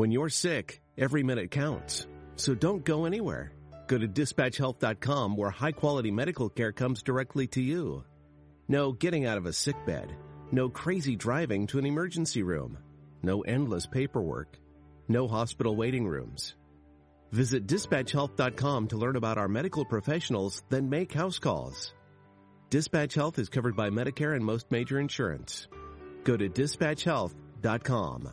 [0.00, 2.06] When you're sick, every minute counts.
[2.36, 3.52] So don't go anywhere.
[3.86, 8.02] Go to dispatchhealth.com where high quality medical care comes directly to you.
[8.66, 10.16] No getting out of a sick bed.
[10.52, 12.78] No crazy driving to an emergency room.
[13.22, 14.58] No endless paperwork.
[15.06, 16.54] No hospital waiting rooms.
[17.30, 21.92] Visit dispatchhealth.com to learn about our medical professionals, then make house calls.
[22.70, 25.68] Dispatch Health is covered by Medicare and most major insurance.
[26.24, 28.30] Go to dispatchhealth.com.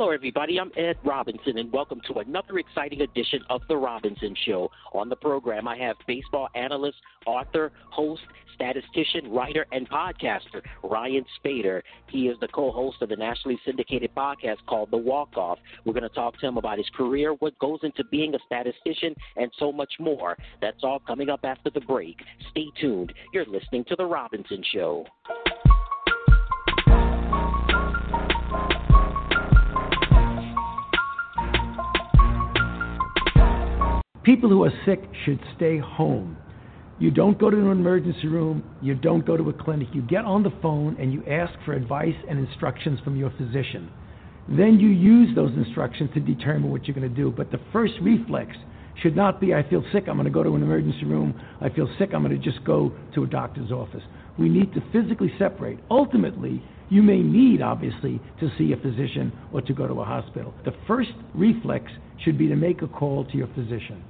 [0.00, 0.58] Hello, everybody.
[0.58, 4.70] I'm Ed Robinson, and welcome to another exciting edition of The Robinson Show.
[4.94, 8.22] On the program, I have baseball analyst, author, host,
[8.54, 11.82] statistician, writer, and podcaster Ryan Spaeder.
[12.08, 15.58] He is the co host of the nationally syndicated podcast called The Walk Off.
[15.84, 19.14] We're going to talk to him about his career, what goes into being a statistician,
[19.36, 20.34] and so much more.
[20.62, 22.16] That's all coming up after the break.
[22.52, 23.12] Stay tuned.
[23.34, 25.04] You're listening to The Robinson Show.
[34.22, 36.36] People who are sick should stay home.
[36.98, 39.88] You don't go to an emergency room, you don't go to a clinic.
[39.94, 43.90] You get on the phone and you ask for advice and instructions from your physician.
[44.48, 47.30] Then you use those instructions to determine what you're going to do.
[47.34, 48.54] But the first reflex
[49.02, 51.40] should not be I feel sick, I'm going to go to an emergency room.
[51.62, 54.02] I feel sick, I'm going to just go to a doctor's office.
[54.38, 55.78] We need to physically separate.
[55.90, 60.52] Ultimately, you may need, obviously, to see a physician or to go to a hospital.
[60.64, 61.90] The first reflex
[62.24, 64.04] should be to make a call to your physician.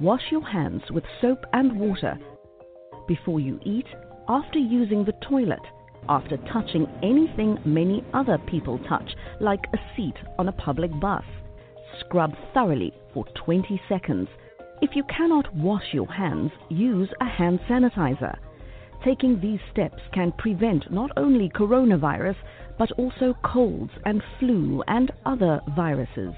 [0.00, 2.18] Wash your hands with soap and water
[3.10, 3.86] before you eat,
[4.28, 5.58] after using the toilet,
[6.08, 11.24] after touching anything many other people touch, like a seat on a public bus.
[11.98, 14.28] Scrub thoroughly for 20 seconds.
[14.82, 18.36] If you cannot wash your hands, use a hand sanitizer.
[19.04, 22.36] Taking these steps can prevent not only coronavirus,
[22.78, 26.34] but also colds and flu and other viruses.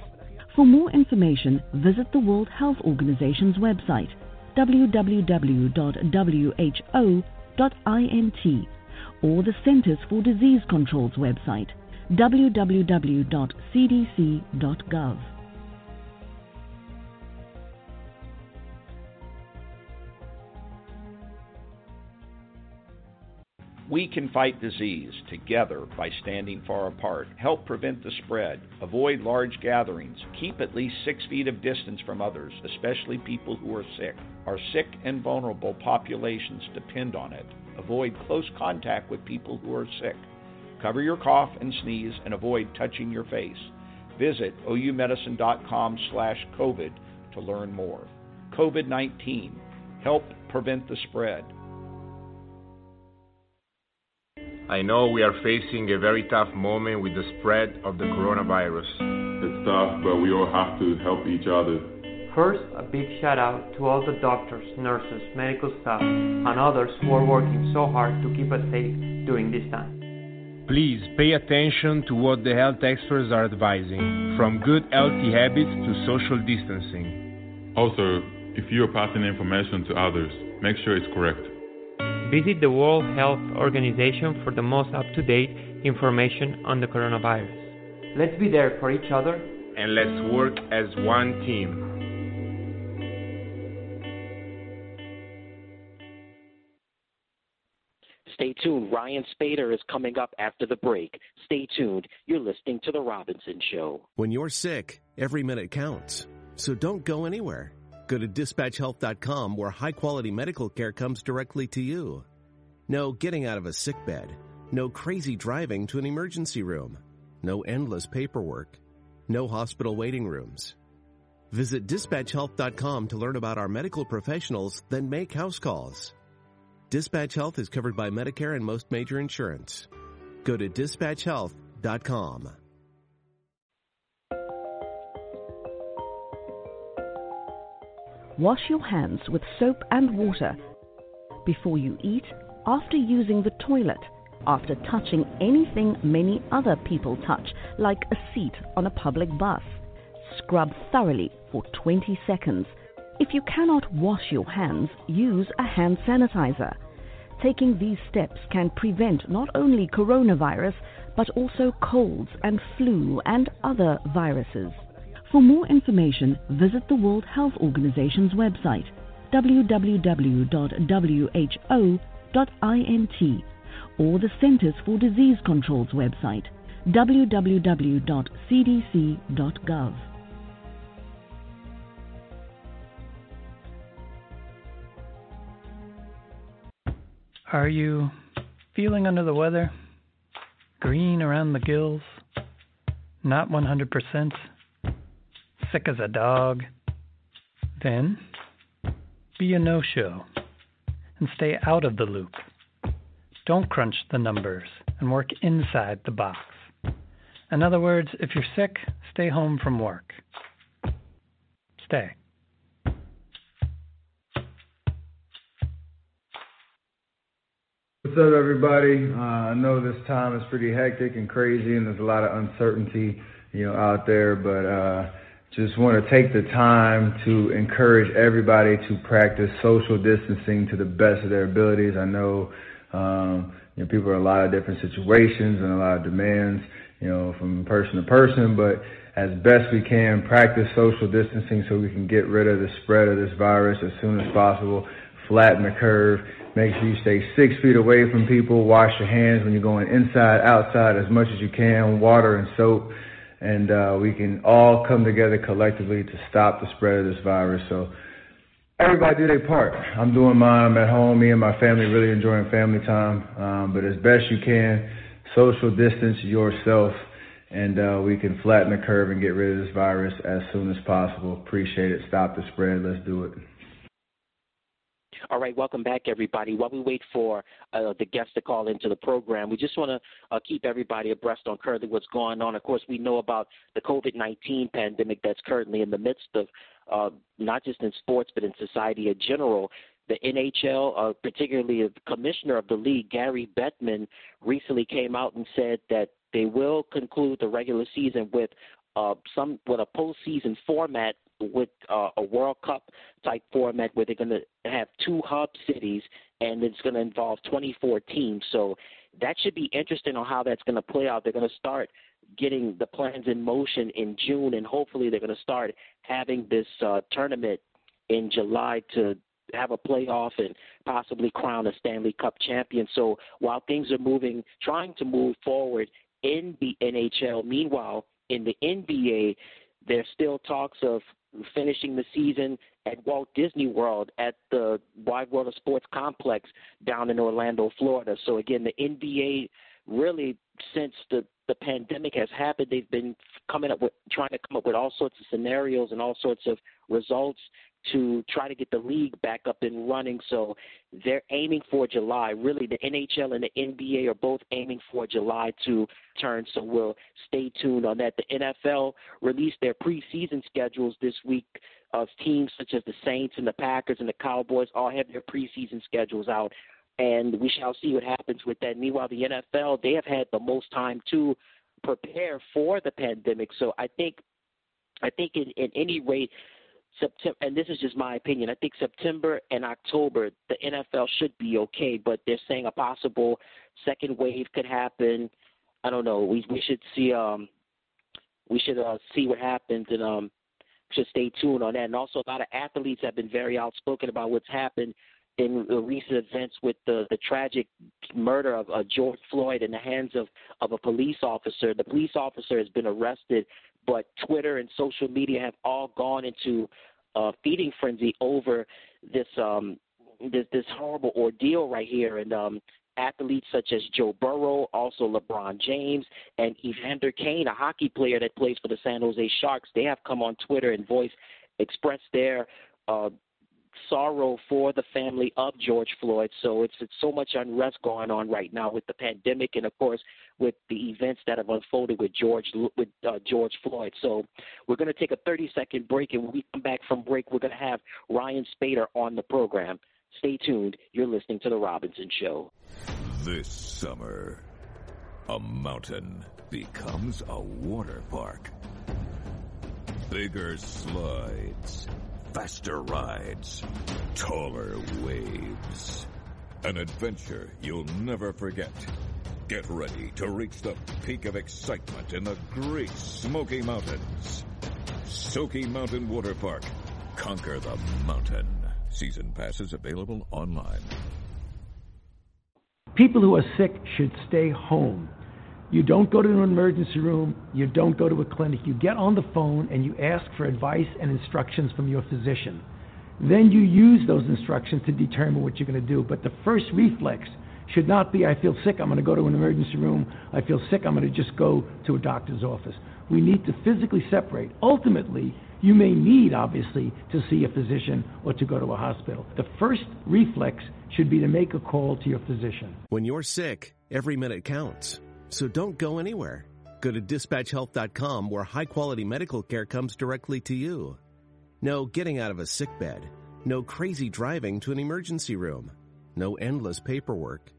[0.57, 4.11] For more information, visit the World Health Organization's website
[4.57, 5.73] www.who.int
[9.23, 11.69] or the Centers for Disease Control's website
[12.11, 13.23] www.cdc.gov.
[23.91, 29.59] We can fight disease together by standing far apart, help prevent the spread, avoid large
[29.61, 34.15] gatherings, keep at least six feet of distance from others, especially people who are sick.
[34.47, 37.47] Our sick and vulnerable populations depend on it.
[37.77, 40.17] Avoid close contact with people who are sick.
[40.81, 43.57] Cover your cough and sneeze and avoid touching your face.
[44.19, 46.93] Visit oumedicine.com slash COVID
[47.35, 48.07] to learn more.
[48.53, 49.61] COVID 19.
[50.05, 51.45] Help prevent the spread.
[54.73, 58.89] I know we are facing a very tough moment with the spread of the coronavirus.
[59.45, 61.79] It's tough, but we all have to help each other.
[62.35, 67.13] First, a big shout out to all the doctors, nurses, medical staff, and others who
[67.13, 68.97] are working so hard to keep us safe
[69.29, 70.65] during this time.
[70.67, 75.93] Please pay attention to what the health experts are advising, from good healthy habits to
[76.09, 77.77] social distancing.
[77.77, 78.25] Also,
[78.57, 81.52] if you are passing information to others, make sure it's correct.
[82.33, 85.51] Visit the World Health Organization for the most up to date
[85.85, 88.17] information on the coronavirus.
[88.17, 91.91] Let's be there for each other and let's work as one team.
[98.33, 98.91] Stay tuned.
[98.91, 101.21] Ryan Spaeder is coming up after the break.
[101.45, 102.09] Stay tuned.
[102.25, 104.01] You're listening to The Robinson Show.
[104.17, 106.27] When you're sick, every minute counts.
[106.57, 107.75] So don't go anywhere.
[108.07, 112.25] Go to dispatchhealth.com where high quality medical care comes directly to you.
[112.89, 114.35] No getting out of a sick bed.
[114.71, 116.99] No crazy driving to an emergency room.
[117.43, 118.79] No endless paperwork.
[119.29, 120.75] No hospital waiting rooms.
[121.53, 126.15] Visit dispatchhealth.com to learn about our medical professionals, then make house calls.
[126.93, 129.89] Dispatch Health is covered by Medicare and most major insurance.
[130.45, 132.53] Go to dispatchhealth.com.
[138.39, 140.57] Wash your hands with soap and water
[141.45, 142.25] before you eat,
[142.67, 143.99] after using the toilet,
[144.47, 147.49] after touching anything many other people touch,
[147.79, 149.63] like a seat on a public bus.
[150.39, 152.67] Scrub thoroughly for 20 seconds.
[153.21, 156.75] If you cannot wash your hands, use a hand sanitizer.
[157.43, 160.75] Taking these steps can prevent not only coronavirus,
[161.17, 164.73] but also colds and flu and other viruses.
[165.33, 168.85] For more information, visit the World Health Organization's website
[169.33, 170.53] www.who.int
[173.99, 176.45] or the Centers for Disease Control's website
[176.89, 178.05] www.cdc.gov.
[187.53, 188.11] Are you
[188.77, 189.71] feeling under the weather?
[190.81, 192.03] Green around the gills?
[193.25, 194.33] Not 100%?
[195.73, 196.65] Sick as a dog?
[197.83, 198.19] Then
[199.39, 200.23] be a no show
[201.19, 202.33] and stay out of the loop.
[203.47, 204.69] Don't crunch the numbers
[205.01, 206.39] and work inside the box.
[207.51, 208.77] In other words, if you're sick,
[209.13, 210.13] stay home from work.
[211.87, 212.11] Stay.
[218.03, 219.11] What's up, everybody?
[219.11, 222.37] Uh, I know this time is pretty hectic and crazy, and there's a lot of
[222.45, 223.23] uncertainty,
[223.53, 224.37] you know, out there.
[224.37, 225.11] But uh,
[225.55, 230.85] just want to take the time to encourage everybody to practice social distancing to the
[230.85, 231.95] best of their abilities.
[231.97, 232.53] I know,
[232.93, 236.05] um, you know, people are in a lot of different situations and a lot of
[236.05, 236.63] demands,
[237.01, 238.57] you know, from person to person.
[238.57, 238.83] But
[239.17, 243.09] as best we can, practice social distancing so we can get rid of the spread
[243.09, 244.89] of this virus as soon as possible.
[245.29, 246.21] Flatten the curve
[246.55, 248.65] Make sure you stay six feet away from people.
[248.65, 251.99] Wash your hands when you're going inside, outside as much as you can.
[251.99, 252.91] Water and soap.
[253.43, 257.61] And uh, we can all come together collectively to stop the spread of this virus.
[257.69, 257.91] So
[258.79, 259.75] everybody do their part.
[259.75, 260.67] I'm doing mine.
[260.67, 261.19] I'm at home.
[261.19, 263.27] Me and my family really enjoying family time.
[263.37, 264.89] Um, but as best you can,
[265.35, 266.93] social distance yourself.
[267.51, 270.71] And uh, we can flatten the curve and get rid of this virus as soon
[270.71, 271.43] as possible.
[271.45, 272.01] Appreciate it.
[272.09, 272.83] Stop the spread.
[272.83, 273.33] Let's do it.
[275.31, 276.55] All right, welcome back, everybody.
[276.55, 279.91] While we wait for uh, the guests to call into the program, we just want
[279.91, 280.01] to
[280.35, 282.55] uh, keep everybody abreast on currently what's going on.
[282.55, 286.47] Of course, we know about the COVID 19 pandemic that's currently in the midst of
[286.91, 289.71] uh, not just in sports, but in society in general.
[290.09, 294.07] The NHL, uh, particularly the commissioner of the league, Gary Bettman,
[294.45, 298.51] recently came out and said that they will conclude the regular season with
[298.97, 301.15] uh, some with a postseason format
[301.53, 302.91] with uh, a World Cup
[303.25, 306.03] type format where they're going to have two hub cities
[306.41, 308.43] and it's going to involve 24 teams.
[308.53, 308.77] So
[309.21, 311.25] that should be interesting on how that's going to play out.
[311.25, 311.91] They're going to start
[312.39, 316.67] getting the plans in motion in June, and hopefully they're going to start having this
[316.85, 317.61] uh, tournament
[318.09, 319.17] in July to
[319.55, 320.55] have a playoff and
[320.87, 322.87] possibly crown a Stanley Cup champion.
[322.95, 325.89] So while things are moving, trying to move forward
[326.23, 329.37] in the NHL, meanwhile in the NBA,
[329.87, 331.03] there's still talks of
[331.55, 336.49] finishing the season at Walt Disney World at the Wide World of Sports complex
[336.85, 338.17] down in Orlando, Florida.
[338.27, 339.49] So again, the NBA
[339.87, 340.37] really
[340.75, 343.17] since the the pandemic has happened, they've been
[343.51, 346.43] coming up with trying to come up with all sorts of scenarios and all sorts
[346.47, 346.57] of
[346.89, 347.41] results
[347.93, 350.21] to try to get the league back up and running.
[350.29, 350.57] So
[351.05, 352.31] they're aiming for July.
[352.31, 355.87] Really, the NHL and the NBA are both aiming for July to
[356.21, 356.45] turn.
[356.55, 356.95] So we'll
[357.29, 358.15] stay tuned on that.
[358.17, 361.47] The NFL released their preseason schedules this week
[361.93, 365.23] of teams such as the Saints and the Packers and the Cowboys all have their
[365.23, 366.53] preseason schedules out.
[366.99, 368.79] And we shall see what happens with that.
[368.79, 369.25] Meanwhile, the
[369.55, 371.37] NFL, they have had the most time to
[371.83, 373.51] prepare for the pandemic.
[373.59, 374.17] So I think
[375.03, 376.31] I think in, in any rate,
[377.01, 378.51] September, and this is just my opinion.
[378.51, 383.39] I think September and October, the NFL should be okay, but they're saying a possible
[383.85, 385.31] second wave could happen.
[385.85, 386.21] I don't know.
[386.21, 387.49] We we should see um
[388.49, 390.31] we should uh, see what happens and um
[390.93, 391.85] should stay tuned on that.
[391.85, 394.95] And also, a lot of athletes have been very outspoken about what's happened
[395.39, 397.67] in recent events with the the tragic
[398.15, 400.29] murder of uh, George Floyd in the hands of
[400.61, 401.75] of a police officer.
[401.75, 403.47] The police officer has been arrested,
[403.87, 406.69] but Twitter and social media have all gone into
[407.15, 408.67] uh, feeding frenzy over
[409.13, 409.79] this um,
[410.21, 412.61] this this horrible ordeal right here, and um,
[412.97, 416.05] athletes such as Joe Burrow, also LeBron James,
[416.39, 419.99] and Evander Kane, a hockey player that plays for the San Jose Sharks, they have
[420.07, 421.11] come on Twitter and voice
[421.59, 422.47] expressed their
[422.89, 423.11] uh,
[423.89, 426.31] sorrow for the family of George Floyd.
[426.43, 429.77] So it's it's so much unrest going on right now with the pandemic, and of
[429.79, 430.01] course
[430.39, 433.93] with the events that have unfolded with George with uh, George Floyd.
[434.01, 434.25] So
[434.67, 437.31] we're going to take a 30 second break, and when we come back from break,
[437.31, 439.79] we're going to have Ryan Spaeder on the program.
[440.19, 440.77] Stay tuned.
[440.93, 442.53] You're listening to the Robinson Show.
[443.23, 444.43] This summer,
[445.29, 448.51] a mountain becomes a water park.
[450.11, 451.89] Bigger slides
[452.33, 453.63] faster rides,
[454.15, 456.07] taller waves.
[456.65, 458.73] An adventure you'll never forget.
[459.49, 460.75] Get ready to reach the
[461.05, 464.45] peak of excitement in the Great Smoky Mountains.
[465.05, 466.63] Smoky Mountain Water Park.
[467.17, 468.47] Conquer the mountain.
[468.89, 470.81] Season passes available online.
[472.95, 475.09] People who are sick should stay home.
[475.73, 477.35] You don't go to an emergency room.
[477.55, 478.61] You don't go to a clinic.
[478.67, 482.63] You get on the phone and you ask for advice and instructions from your physician.
[483.23, 486.03] Then you use those instructions to determine what you're going to do.
[486.07, 487.27] But the first reflex
[487.75, 490.13] should not be I feel sick, I'm going to go to an emergency room.
[490.35, 492.75] I feel sick, I'm going to just go to a doctor's office.
[493.11, 494.51] We need to physically separate.
[494.63, 499.25] Ultimately, you may need, obviously, to see a physician or to go to a hospital.
[499.39, 500.63] The first reflex
[500.95, 502.77] should be to make a call to your physician.
[502.91, 505.01] When you're sick, every minute counts.
[505.33, 506.45] So don't go anywhere.
[506.83, 510.99] Go to dispatchhealth.com where high quality medical care comes directly to you.
[511.63, 513.09] No getting out of a sick bed.
[513.45, 515.71] No crazy driving to an emergency room.
[516.17, 517.51] No endless paperwork.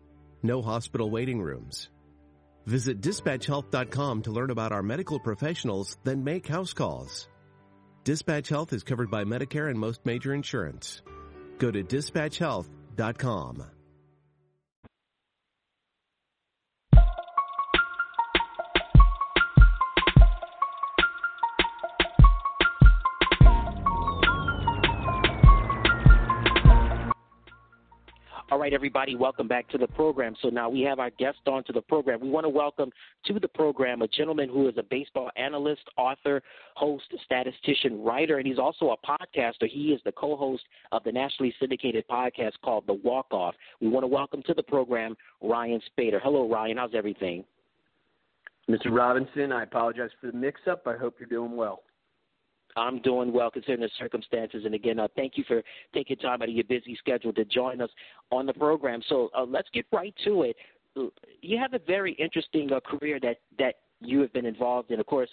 [0.43, 1.89] No hospital waiting rooms.
[2.67, 7.27] Visit dispatchhealth.com to learn about our medical professionals, then make house calls.
[8.03, 11.01] Dispatch Health is covered by Medicare and most major insurance.
[11.57, 13.63] Go to dispatchhealth.com.
[28.53, 30.35] All right, everybody, welcome back to the program.
[30.43, 32.19] So now we have our guest on to the program.
[32.19, 32.91] We want to welcome
[33.25, 36.39] to the program a gentleman who is a baseball analyst, author,
[36.75, 39.67] host, statistician, writer, and he's also a podcaster.
[39.67, 43.55] He is the co host of the nationally syndicated podcast called The Walk Off.
[43.81, 46.19] We want to welcome to the program Ryan Spaeder.
[46.21, 46.77] Hello, Ryan.
[46.77, 47.43] How's everything?
[48.69, 48.91] Mr.
[48.91, 50.85] Robinson, I apologize for the mix up.
[50.85, 51.81] I hope you're doing well.
[52.75, 54.65] I'm doing well considering the circumstances.
[54.65, 55.61] And again, uh, thank you for
[55.93, 57.89] taking time out of your busy schedule to join us
[58.31, 59.01] on the program.
[59.09, 60.55] So uh, let's get right to it.
[61.41, 64.99] You have a very interesting uh, career that that you have been involved in.
[64.99, 65.29] Of course,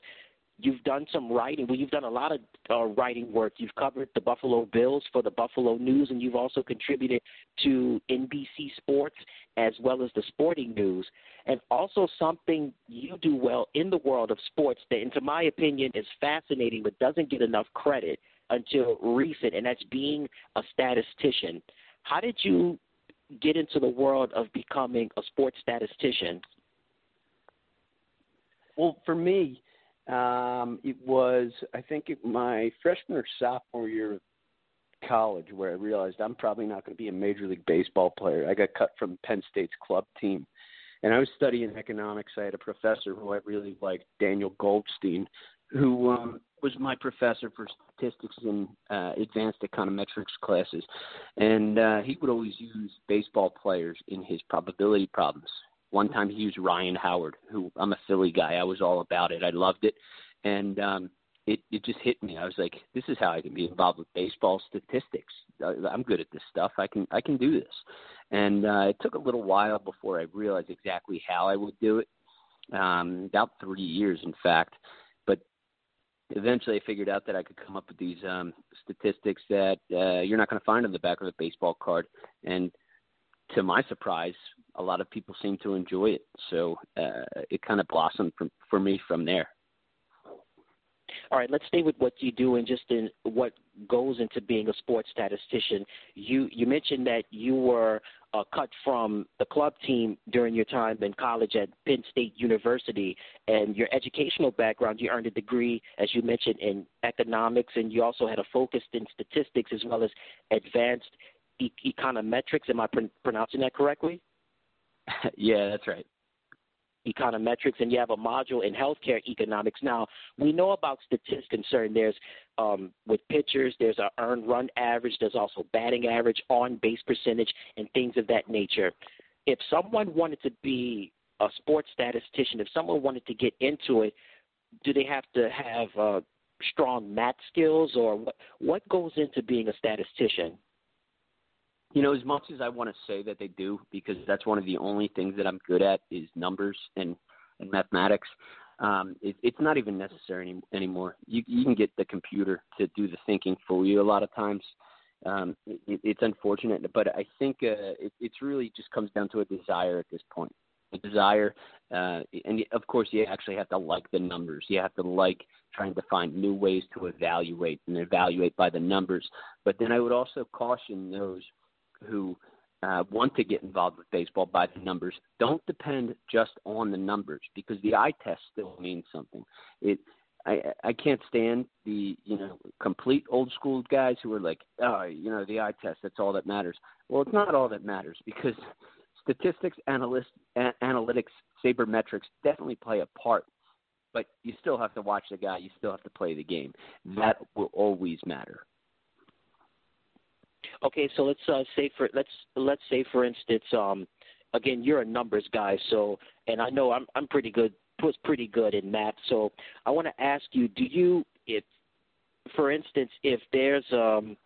[0.62, 1.66] You've done some writing.
[1.66, 3.54] Well, you've done a lot of uh, writing work.
[3.56, 7.22] You've covered the Buffalo Bills for the Buffalo News, and you've also contributed
[7.64, 9.16] to NBC Sports
[9.56, 11.06] as well as the Sporting News.
[11.46, 15.92] And also something you do well in the world of sports that, into my opinion,
[15.94, 18.18] is fascinating but doesn't get enough credit
[18.50, 21.62] until recent, and that's being a statistician.
[22.02, 22.78] How did you
[23.40, 26.40] get into the world of becoming a sports statistician?
[28.76, 29.62] Well, for me,
[30.10, 34.20] um, it was, I think, it, my freshman or sophomore year of
[35.08, 38.48] college where I realized I'm probably not going to be a major league baseball player.
[38.48, 40.46] I got cut from Penn State's club team,
[41.02, 42.32] and I was studying economics.
[42.36, 45.26] I had a professor who I really liked, Daniel Goldstein,
[45.70, 50.84] who um, was my professor for statistics and uh, advanced econometrics classes,
[51.36, 55.48] and uh, he would always use baseball players in his probability problems.
[55.90, 58.54] One time he used Ryan Howard, who I'm a Philly guy.
[58.54, 59.42] I was all about it.
[59.42, 59.94] I loved it,
[60.44, 61.10] and um,
[61.46, 62.36] it it just hit me.
[62.38, 65.32] I was like, this is how I can be involved with baseball statistics.
[65.62, 66.72] I'm good at this stuff.
[66.78, 67.74] I can I can do this.
[68.30, 71.98] And uh, it took a little while before I realized exactly how I would do
[71.98, 72.08] it.
[72.72, 74.74] Um, about three years, in fact.
[75.26, 75.40] But
[76.30, 78.52] eventually, I figured out that I could come up with these um,
[78.84, 82.06] statistics that uh, you're not going to find on the back of a baseball card.
[82.44, 82.70] And
[83.56, 84.34] to my surprise,
[84.80, 86.22] a lot of people seem to enjoy it.
[86.50, 89.48] So uh, it kind of blossomed from, for me from there.
[91.30, 93.52] All right, let's stay with what you do and just in what
[93.88, 95.84] goes into being a sports statistician.
[96.14, 98.00] You you mentioned that you were
[98.32, 103.16] uh, cut from the club team during your time in college at Penn State University,
[103.48, 105.00] and your educational background.
[105.00, 108.82] You earned a degree, as you mentioned, in economics, and you also had a focus
[108.92, 110.10] in statistics as well as
[110.50, 111.10] advanced
[111.60, 112.68] e- econometrics.
[112.68, 114.20] Am I pr- pronouncing that correctly?
[115.36, 116.06] yeah, that's right.
[117.06, 119.80] Econometrics, and you have a module in healthcare economics.
[119.82, 120.06] Now,
[120.38, 121.94] we know about statistics concern.
[121.94, 122.14] There's
[122.58, 127.50] um, with pitchers, there's a earned run average, there's also batting average, on base percentage,
[127.78, 128.92] and things of that nature.
[129.46, 134.14] If someone wanted to be a sports statistician, if someone wanted to get into it,
[134.84, 136.20] do they have to have uh,
[136.70, 138.36] strong math skills, or what?
[138.58, 140.58] What goes into being a statistician?
[141.92, 144.58] You know, as much as I want to say that they do, because that's one
[144.58, 147.16] of the only things that I'm good at is numbers and
[147.58, 148.28] and mathematics.
[148.78, 151.16] Um, it, it's not even necessary any, anymore.
[151.26, 154.34] You, you can get the computer to do the thinking for you a lot of
[154.34, 154.62] times.
[155.26, 159.40] Um, it, it's unfortunate, but I think uh, it it's really just comes down to
[159.40, 160.54] a desire at this point.
[160.92, 161.54] A desire,
[161.94, 164.64] uh, and of course, you actually have to like the numbers.
[164.68, 168.80] You have to like trying to find new ways to evaluate and evaluate by the
[168.80, 169.28] numbers.
[169.64, 171.42] But then I would also caution those
[172.06, 172.36] who
[172.82, 176.96] uh, want to get involved with baseball by the numbers, don't depend just on the
[176.96, 179.44] numbers because the eye test still means something.
[179.82, 179.98] It
[180.46, 185.02] I I can't stand the you know complete old school guys who are like, oh,
[185.02, 186.76] you know, the eye test that's all that matters.
[187.08, 188.54] Well, it's not all that matters because
[189.22, 191.32] statistics, analyst, a- analytics,
[191.64, 193.44] sabermetrics definitely play a part,
[194.14, 195.58] but you still have to watch the guy.
[195.58, 196.72] You still have to play the game.
[197.16, 198.60] That will always matter.
[200.82, 204.06] Okay, so let's uh, say for let's let's say for instance, um,
[204.54, 208.46] again, you're a numbers guy, so and I know I'm I'm pretty good was pretty
[208.46, 209.14] good in math.
[209.28, 209.52] So
[209.86, 211.64] I want to ask you, do you if
[212.56, 214.36] for instance, if there's um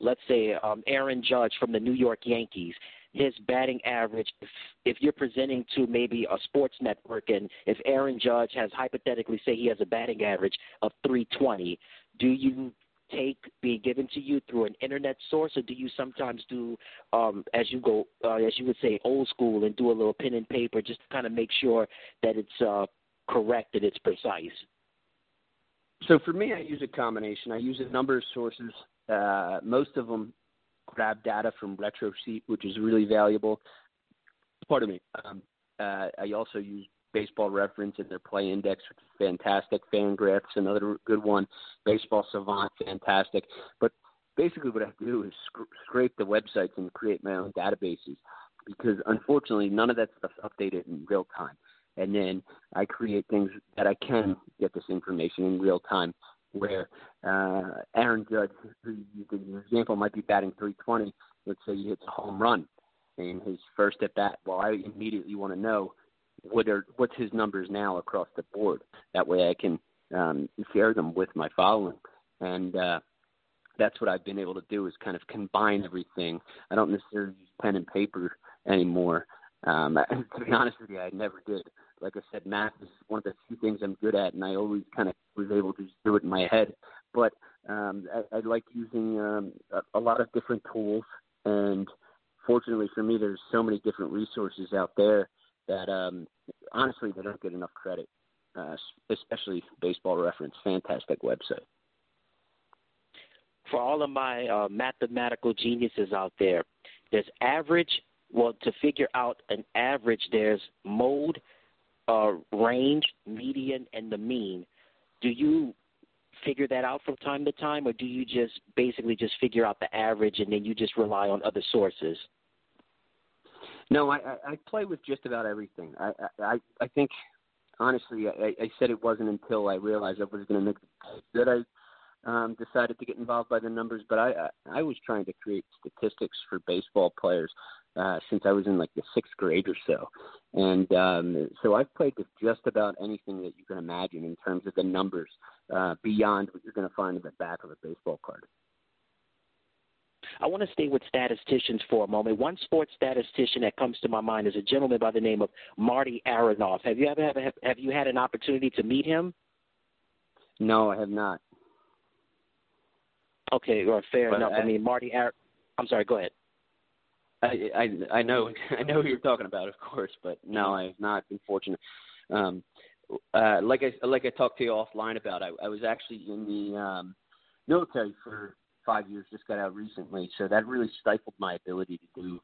[0.00, 2.74] let's say um Aaron Judge from the New York Yankees,
[3.12, 4.48] his batting average if
[4.84, 9.54] if you're presenting to maybe a sports network and if Aaron Judge has hypothetically say
[9.54, 11.78] he has a batting average of 320,
[12.18, 12.72] do you
[13.10, 16.76] take being given to you through an internet source, or do you sometimes do,
[17.12, 20.14] um, as you go, uh, as you would say, old school, and do a little
[20.14, 21.86] pen and paper just to kind of make sure
[22.22, 22.86] that it's uh,
[23.28, 24.50] correct and it's precise?
[26.08, 27.52] So for me, I use a combination.
[27.52, 28.70] I use a number of sources.
[29.08, 30.32] Uh, most of them
[30.86, 33.60] grab data from RetroSheet, which is really valuable.
[34.68, 35.00] Pardon me.
[35.24, 35.42] Um,
[35.78, 36.86] uh, I also use
[37.16, 39.80] Baseball Reference and their Play Index, which is fantastic.
[39.90, 41.48] Fangraphs, another good one.
[41.86, 43.44] Baseball Savant, fantastic.
[43.80, 43.90] But
[44.36, 48.18] basically, what I do is sc- scrape the websites and create my own databases
[48.66, 51.56] because unfortunately, none of that stuff's updated in real time.
[51.96, 52.42] And then
[52.74, 56.12] I create things that I can get this information in real time.
[56.52, 56.90] Where
[57.26, 58.50] uh, Aaron Judge,
[58.84, 58.96] who
[59.30, 61.14] the example might be batting 320,
[61.46, 62.66] let's say he hits a home run
[63.16, 64.38] in his first at bat.
[64.44, 65.94] Well, I immediately want to know
[66.50, 68.82] what are what's his numbers now across the board.
[69.14, 69.78] That way, I can
[70.14, 71.96] um, share them with my following,
[72.40, 73.00] and uh,
[73.78, 76.40] that's what I've been able to do is kind of combine everything.
[76.70, 78.36] I don't necessarily use pen and paper
[78.68, 79.26] anymore.
[79.64, 79.98] Um,
[80.38, 81.62] to be honest with you, I never did.
[82.00, 84.54] Like I said, math is one of the few things I'm good at, and I
[84.54, 86.74] always kind of was able to just do it in my head.
[87.14, 87.32] But
[87.68, 91.04] um, I, I like using um, a, a lot of different tools,
[91.44, 91.88] and
[92.46, 95.28] fortunately for me, there's so many different resources out there
[95.68, 96.26] that um,
[96.72, 98.08] honestly they don't get enough credit,
[98.56, 98.76] uh,
[99.10, 100.54] especially Baseball Reference.
[100.64, 101.64] Fantastic website.
[103.70, 106.62] For all of my uh, mathematical geniuses out there,
[107.10, 107.90] there's average.
[108.32, 111.40] Well, to figure out an average, there's mode,
[112.08, 114.66] uh, range, median, and the mean.
[115.20, 115.74] Do you
[116.44, 119.78] figure that out from time to time, or do you just basically just figure out
[119.80, 122.16] the average and then you just rely on other sources?
[123.90, 125.94] No, I, I, play with just about everything.
[126.00, 126.10] I,
[126.42, 127.10] I, I think
[127.78, 130.76] honestly, I, I said it wasn't until I realized I was going to make
[131.34, 131.62] that I
[132.26, 134.02] um, decided to get involved by the numbers.
[134.08, 137.52] But I, I, I was trying to create statistics for baseball players
[137.96, 140.08] uh, since I was in like the sixth grade or so,
[140.54, 144.66] and um, so I've played with just about anything that you can imagine in terms
[144.66, 145.30] of the numbers
[145.74, 148.44] uh, beyond what you're going to find in the back of a baseball card.
[150.40, 152.38] I want to stay with statisticians for a moment.
[152.38, 155.50] One sports statistician that comes to my mind is a gentleman by the name of
[155.76, 156.82] Marty Aronoff.
[156.84, 159.32] Have you ever have, have you had an opportunity to meet him?
[160.60, 161.40] No, I have not.
[163.52, 164.52] Okay, or fair But enough.
[164.54, 165.12] I, I- mean, Marty.
[165.14, 165.34] Ar-
[165.78, 166.04] I'm sorry.
[166.04, 166.30] Go ahead.
[167.42, 170.84] I, I I know I know who you're talking about, of course, but no, I
[170.84, 171.78] have not been fortunate.
[172.30, 172.62] Um,
[173.34, 176.44] uh, like I like I talked to you offline about, I, I was actually in
[176.44, 177.14] the um,
[177.68, 182.22] military for five years, just got out recently, so that really stifled my ability to
[182.22, 182.40] do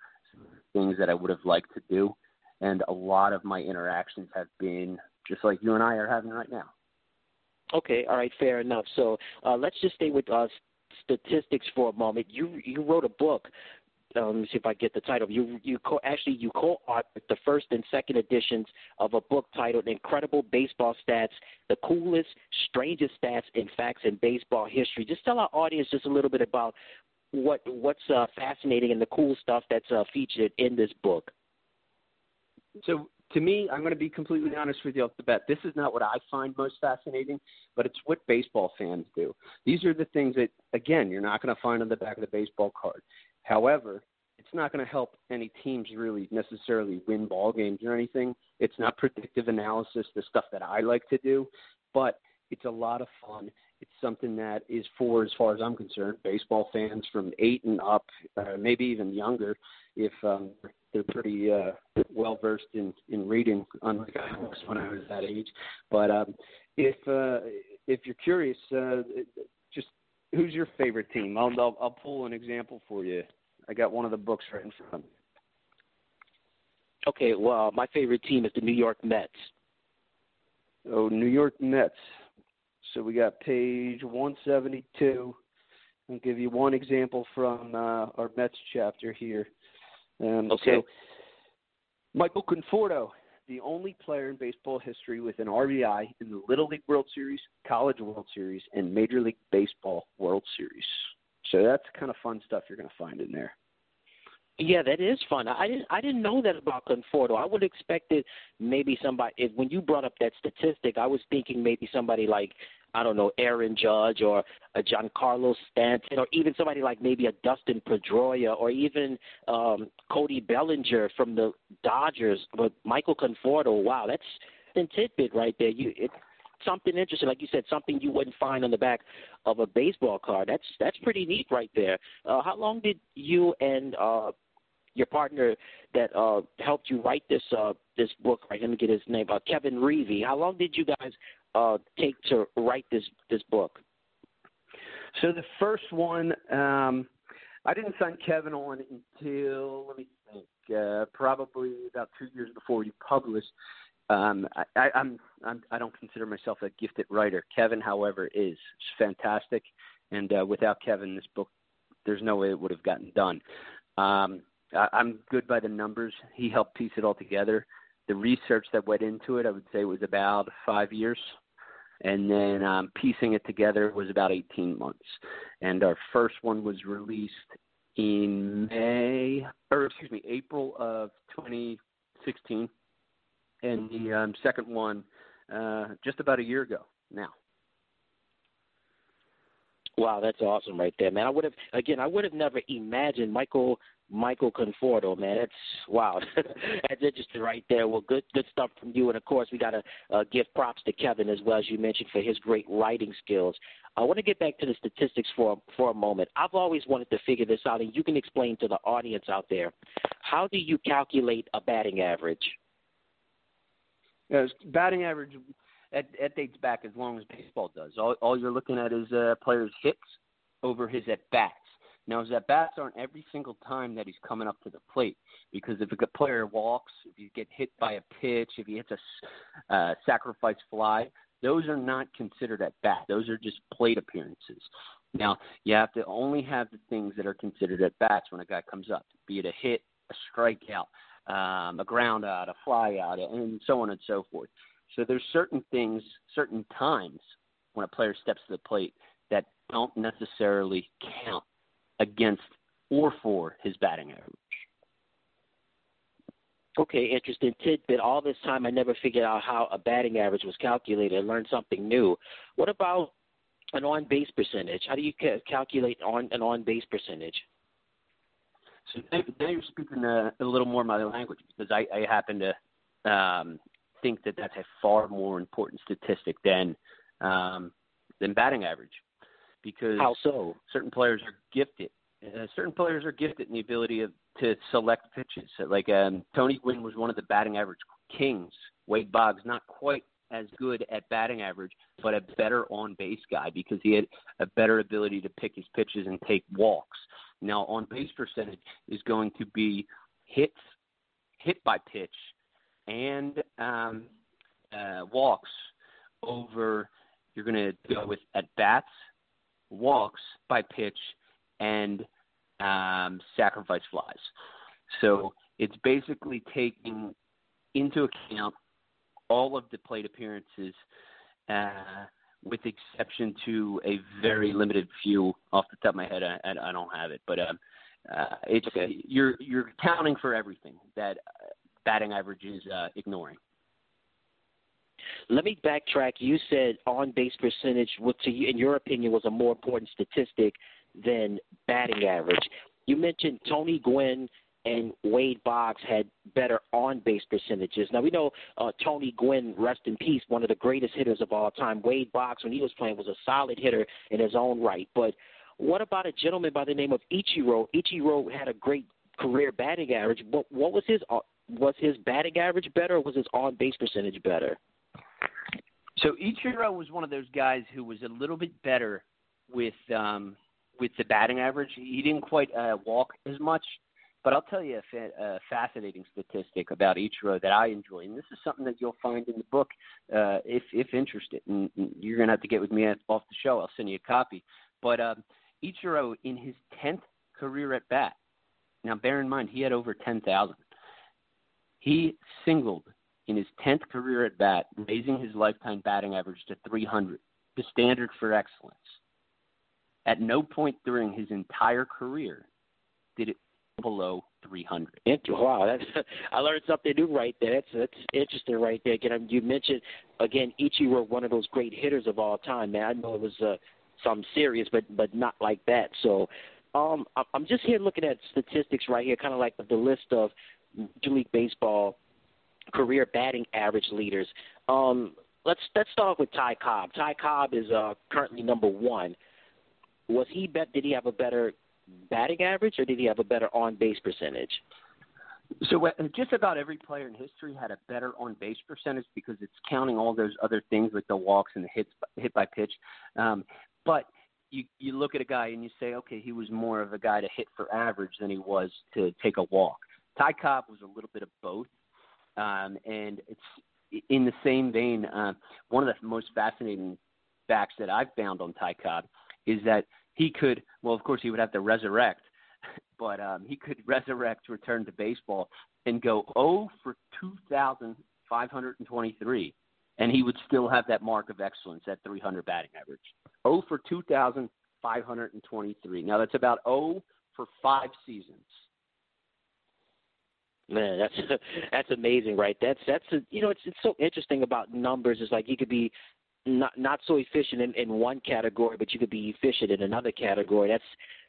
[0.72, 2.14] things that I would have liked to do,
[2.60, 6.30] and a lot of my interactions have been just like you and I are having
[6.30, 6.64] right now.
[7.74, 8.84] Okay, all right, fair enough.
[8.96, 10.48] So uh, let's just stay with uh,
[11.04, 12.26] statistics for a moment.
[12.28, 13.48] You you wrote a book.
[14.16, 15.30] Um, let me see if I get the title.
[15.30, 18.66] You you co- actually you co-authored the first and second editions
[18.98, 21.28] of a book titled "Incredible Baseball Stats:
[21.68, 22.28] The Coolest,
[22.68, 26.40] Strangest Stats and Facts in Baseball History." Just tell our audience just a little bit
[26.40, 26.74] about
[27.32, 31.30] what what's uh, fascinating and the cool stuff that's uh, featured in this book.
[32.84, 35.42] So to me, I'm going to be completely honest with you off the bat.
[35.48, 37.40] This is not what I find most fascinating,
[37.76, 39.34] but it's what baseball fans do.
[39.64, 42.20] These are the things that, again, you're not going to find on the back of
[42.20, 43.02] the baseball card.
[43.42, 44.02] However,
[44.38, 48.34] it's not going to help any teams really necessarily win ball games or anything.
[48.60, 51.46] It's not predictive analysis, the stuff that I like to do,
[51.94, 52.18] but
[52.50, 53.50] it's a lot of fun.
[53.80, 57.80] It's something that is for, as far as I'm concerned, baseball fans from eight and
[57.80, 58.04] up,
[58.36, 59.56] uh, maybe even younger,
[59.96, 60.50] if um,
[60.92, 61.72] they're pretty uh,
[62.14, 65.48] well versed in in reading, unlike I was when I was that age.
[65.90, 66.34] But um,
[66.76, 67.46] if uh,
[67.88, 69.02] if you're curious, uh,
[70.32, 71.36] who's your favorite team?
[71.36, 73.22] I'll, I'll I'll pull an example for you.
[73.68, 75.06] I got one of the books right in front of me.
[77.08, 79.32] Okay, well, my favorite team is the New York Mets.
[80.90, 81.94] Oh, New York Mets.
[82.94, 85.34] So we got page 172.
[86.10, 89.48] I'll give you one example from uh, our Mets chapter here.
[90.20, 90.76] Um, okay.
[90.76, 90.82] So
[92.14, 93.08] Michael Conforto,
[93.48, 97.40] the only player in baseball history with an RBI in the Little League World Series,
[97.66, 100.84] College World Series, and Major League Baseball World Series.
[101.50, 103.52] So that's kind of fun stuff you're going to find in there.
[104.58, 105.48] Yeah, that is fun.
[105.48, 107.36] I didn't I didn't know that about Conforto.
[107.36, 108.24] I would expected
[108.60, 112.52] maybe somebody if when you brought up that statistic, I was thinking maybe somebody like
[112.94, 117.32] I don't know, Aaron Judge or a Giancarlo Stanton or even somebody like maybe a
[117.42, 121.52] Dustin Pedroia or even um Cody Bellinger from the
[121.82, 122.40] Dodgers.
[122.56, 124.22] But Michael Conforto, wow, that's
[124.76, 125.68] a tidbit right there.
[125.68, 126.10] You it
[126.64, 129.00] something interesting, like you said, something you wouldn't find on the back
[129.46, 130.48] of a baseball card.
[130.48, 131.98] That's that's pretty neat right there.
[132.24, 134.32] Uh, how long did you and uh,
[134.94, 135.54] your partner
[135.94, 138.42] that uh, helped you write this uh, this book?
[138.50, 139.26] Right, let me get his name.
[139.30, 140.24] Uh, Kevin Reavy.
[140.24, 141.12] How long did you guys
[141.54, 143.78] uh, take to write this this book?
[145.20, 147.06] So the first one, um,
[147.64, 152.78] I didn't sign Kevin on until let me think, uh, probably about two years before
[152.78, 153.48] we published.
[154.10, 157.44] Um, I, I, I'm, I'm I don't consider myself a gifted writer.
[157.54, 158.56] Kevin, however, is
[158.98, 159.62] fantastic,
[160.10, 161.48] and uh, without Kevin, this book
[162.04, 163.40] there's no way it would have gotten done.
[163.98, 164.42] Um,
[164.74, 166.12] I, I'm good by the numbers.
[166.34, 167.66] He helped piece it all together.
[168.08, 171.18] The research that went into it, I would say, was about five years,
[172.02, 174.98] and then um, piecing it together was about 18 months.
[175.60, 177.32] And our first one was released
[177.96, 182.68] in May, or excuse me, April of 2016
[183.62, 185.04] and the um, second one
[185.54, 187.28] uh, just about a year ago now.
[189.98, 191.26] Wow, that's awesome right there, man.
[191.26, 193.78] I would have again, I would have never imagined Michael
[194.10, 195.38] Michael Conforto, man.
[195.38, 195.52] That's
[195.88, 197.86] wow, that's interesting right there.
[197.86, 200.82] Well, good good stuff from you, and of course we got to uh, give props
[200.84, 203.54] to Kevin as well as you mentioned for his great writing skills.
[203.96, 206.30] I want to get back to the statistics for for a moment.
[206.36, 209.46] I've always wanted to figure this out, and you can explain to the audience out
[209.50, 209.72] there
[210.20, 212.42] how do you calculate a batting average?
[214.30, 215.36] Yeah, batting average
[215.92, 217.92] that, that dates back as long as baseball does.
[217.98, 219.98] All, all you're looking at is a uh, player's hits
[220.62, 221.54] over his at bats.
[222.08, 225.16] Now, his at bats aren't every single time that he's coming up to the plate
[225.52, 228.90] because if a player walks, if you get hit by a pitch, if he hits
[228.90, 231.08] a uh, sacrifice fly,
[231.42, 233.04] those are not considered at bat.
[233.08, 234.62] Those are just plate appearances.
[235.14, 238.44] Now, you have to only have the things that are considered at bats when a
[238.44, 240.86] guy comes up, be it a hit, a strikeout,
[241.32, 244.48] um, a ground out, a fly out, and so on and so forth.
[244.96, 246.02] So there's certain things,
[246.34, 247.20] certain times
[247.74, 248.94] when a player steps to the plate
[249.30, 250.90] that don't necessarily
[251.24, 251.44] count
[252.00, 252.42] against
[252.90, 254.28] or for his batting average.
[256.78, 258.00] Okay, interesting tidbit.
[258.00, 261.18] All this time, I never figured out how a batting average was calculated.
[261.18, 262.16] I learned something new.
[262.56, 263.12] What about
[263.74, 264.82] an on base percentage?
[264.88, 267.34] How do you ca- calculate on an on base percentage?
[268.94, 273.10] So now you're speaking a, a little more my language because I, I happen to
[273.10, 273.58] um,
[274.02, 276.76] think that that's a far more important statistic than
[277.20, 277.72] um,
[278.20, 278.92] than batting average
[279.62, 280.56] because how so?
[280.72, 281.90] Certain players are gifted.
[282.24, 285.48] Uh, certain players are gifted in the ability of, to select pitches.
[285.56, 287.80] So like um, Tony Gwynn was one of the batting average
[288.16, 288.52] kings.
[288.86, 293.50] Wade Boggs not quite as good at batting average, but a better on base guy
[293.52, 294.06] because he had
[294.40, 296.98] a better ability to pick his pitches and take walks.
[297.40, 299.86] Now, on base percentage is going to be
[300.24, 300.54] hits,
[301.38, 302.14] hit by pitch,
[302.88, 304.04] and um,
[304.72, 305.50] uh, walks
[306.22, 306.88] over.
[307.34, 307.54] You're going
[307.88, 308.86] to go with at bats,
[309.70, 310.98] walks by pitch,
[311.60, 312.04] and
[312.60, 314.14] um, sacrifice flies.
[315.00, 317.14] So it's basically taking
[317.74, 318.54] into account
[319.28, 320.74] all of the plate appearances.
[321.48, 322.04] Uh,
[322.44, 326.22] with exception to a very limited few off the top of my head.
[326.22, 327.58] I, I, I don't have it, but um,
[328.14, 328.96] uh, it's okay.
[329.06, 331.18] you're you're accounting for everything that
[331.84, 333.36] batting average is uh, ignoring.
[335.28, 336.12] Let me backtrack.
[336.18, 340.54] You said on base percentage, which in your opinion was a more important statistic
[341.04, 342.48] than batting average.
[342.86, 344.28] You mentioned Tony Gwynn
[344.64, 347.88] and Wade Boggs had better on base percentages.
[347.92, 351.32] Now we know uh, Tony Gwynn, rest in peace, one of the greatest hitters of
[351.32, 351.82] all time.
[351.82, 354.88] Wade Boggs, when he was playing, was a solid hitter in his own right.
[354.94, 355.14] But
[355.58, 357.66] what about a gentleman by the name of Ichiro?
[357.74, 358.86] Ichiro had a great
[359.18, 360.24] career batting average.
[360.30, 361.18] But what was his uh,
[361.58, 364.58] was his batting average better, or was his on base percentage better?
[365.98, 369.04] So Ichiro was one of those guys who was a little bit better
[369.52, 370.36] with um,
[370.80, 371.70] with the batting average.
[371.74, 373.64] He didn't quite uh, walk as much
[374.24, 378.16] But I'll tell you a, fa- a fascinating statistic about Ichiro that I enjoy, and
[378.16, 379.68] this is something that you'll find in the book
[380.14, 381.42] uh, if if interested.
[381.48, 383.58] And, you're going to have to get with me off the show.
[383.58, 384.44] I'll send you a copy.
[384.80, 385.24] But um,
[385.64, 387.02] Ichiro, in his tenth
[387.38, 388.12] career at bat,
[388.84, 390.56] now bear in mind he had over ten thousand.
[391.82, 392.14] He
[392.44, 392.84] singled
[393.26, 397.18] in his tenth career at bat, raising his lifetime batting average to 300,
[397.56, 398.76] the standard for excellence.
[400.06, 402.46] At no point during his entire career
[403.16, 403.36] did it
[403.82, 405.00] below 300.
[405.28, 407.54] Wow, that's I learned something new right there.
[407.54, 408.94] That's that's interesting right there.
[408.94, 409.80] Again, you mentioned
[410.20, 412.70] again Ichiro, one of those great hitters of all time.
[412.70, 413.56] Man, I know it was uh,
[414.04, 415.90] some serious, but but not like that.
[416.04, 416.28] So,
[416.76, 420.30] um, I'm just here looking at statistics right here, kind of like the list of
[420.76, 421.96] Major League Baseball
[422.72, 424.26] career batting average leaders.
[424.68, 425.12] Um,
[425.44, 426.90] let's let's start with Ty Cobb.
[426.94, 429.14] Ty Cobb is uh, currently number one.
[430.08, 430.72] Was he bet?
[430.72, 431.52] Did he have a better
[432.10, 434.50] batting average, or did he have a better on base percentage?
[435.68, 439.36] So uh, just about every player in history had a better on base percentage because
[439.40, 442.72] it's counting all those other things like the walks and the hits hit by pitch.
[443.16, 443.44] Um,
[443.84, 444.06] but
[444.50, 446.98] you you look at a guy and you say, okay, he was more of a
[446.98, 449.78] guy to hit for average than he was to take a walk.
[450.18, 451.66] Ty Cobb was a little bit of both,
[452.36, 453.40] um, and it's
[454.08, 455.04] in the same vein.
[455.06, 455.32] Uh,
[455.68, 456.96] one of the most fascinating
[457.48, 459.04] facts that I've found on Ty Cobb
[459.46, 462.22] is that he could, well, of course, he would have to resurrect,
[462.98, 465.48] but um, he could resurrect, return to baseball,
[465.86, 469.54] and go 0 for 2,523,
[469.98, 473.00] and he would still have that mark of excellence at 300 batting average.
[473.46, 476.02] 0 for 2,523.
[476.02, 477.02] Now that's about 0
[477.34, 478.44] for five seasons.
[480.72, 482.56] Man, that's that's amazing, right?
[482.60, 485.18] That's that's a, you know it's it's so interesting about numbers.
[485.20, 485.92] It's like you could be
[486.46, 490.10] not not so efficient in, in one category, but you could be efficient in another
[490.10, 490.68] category.
[490.68, 490.82] That's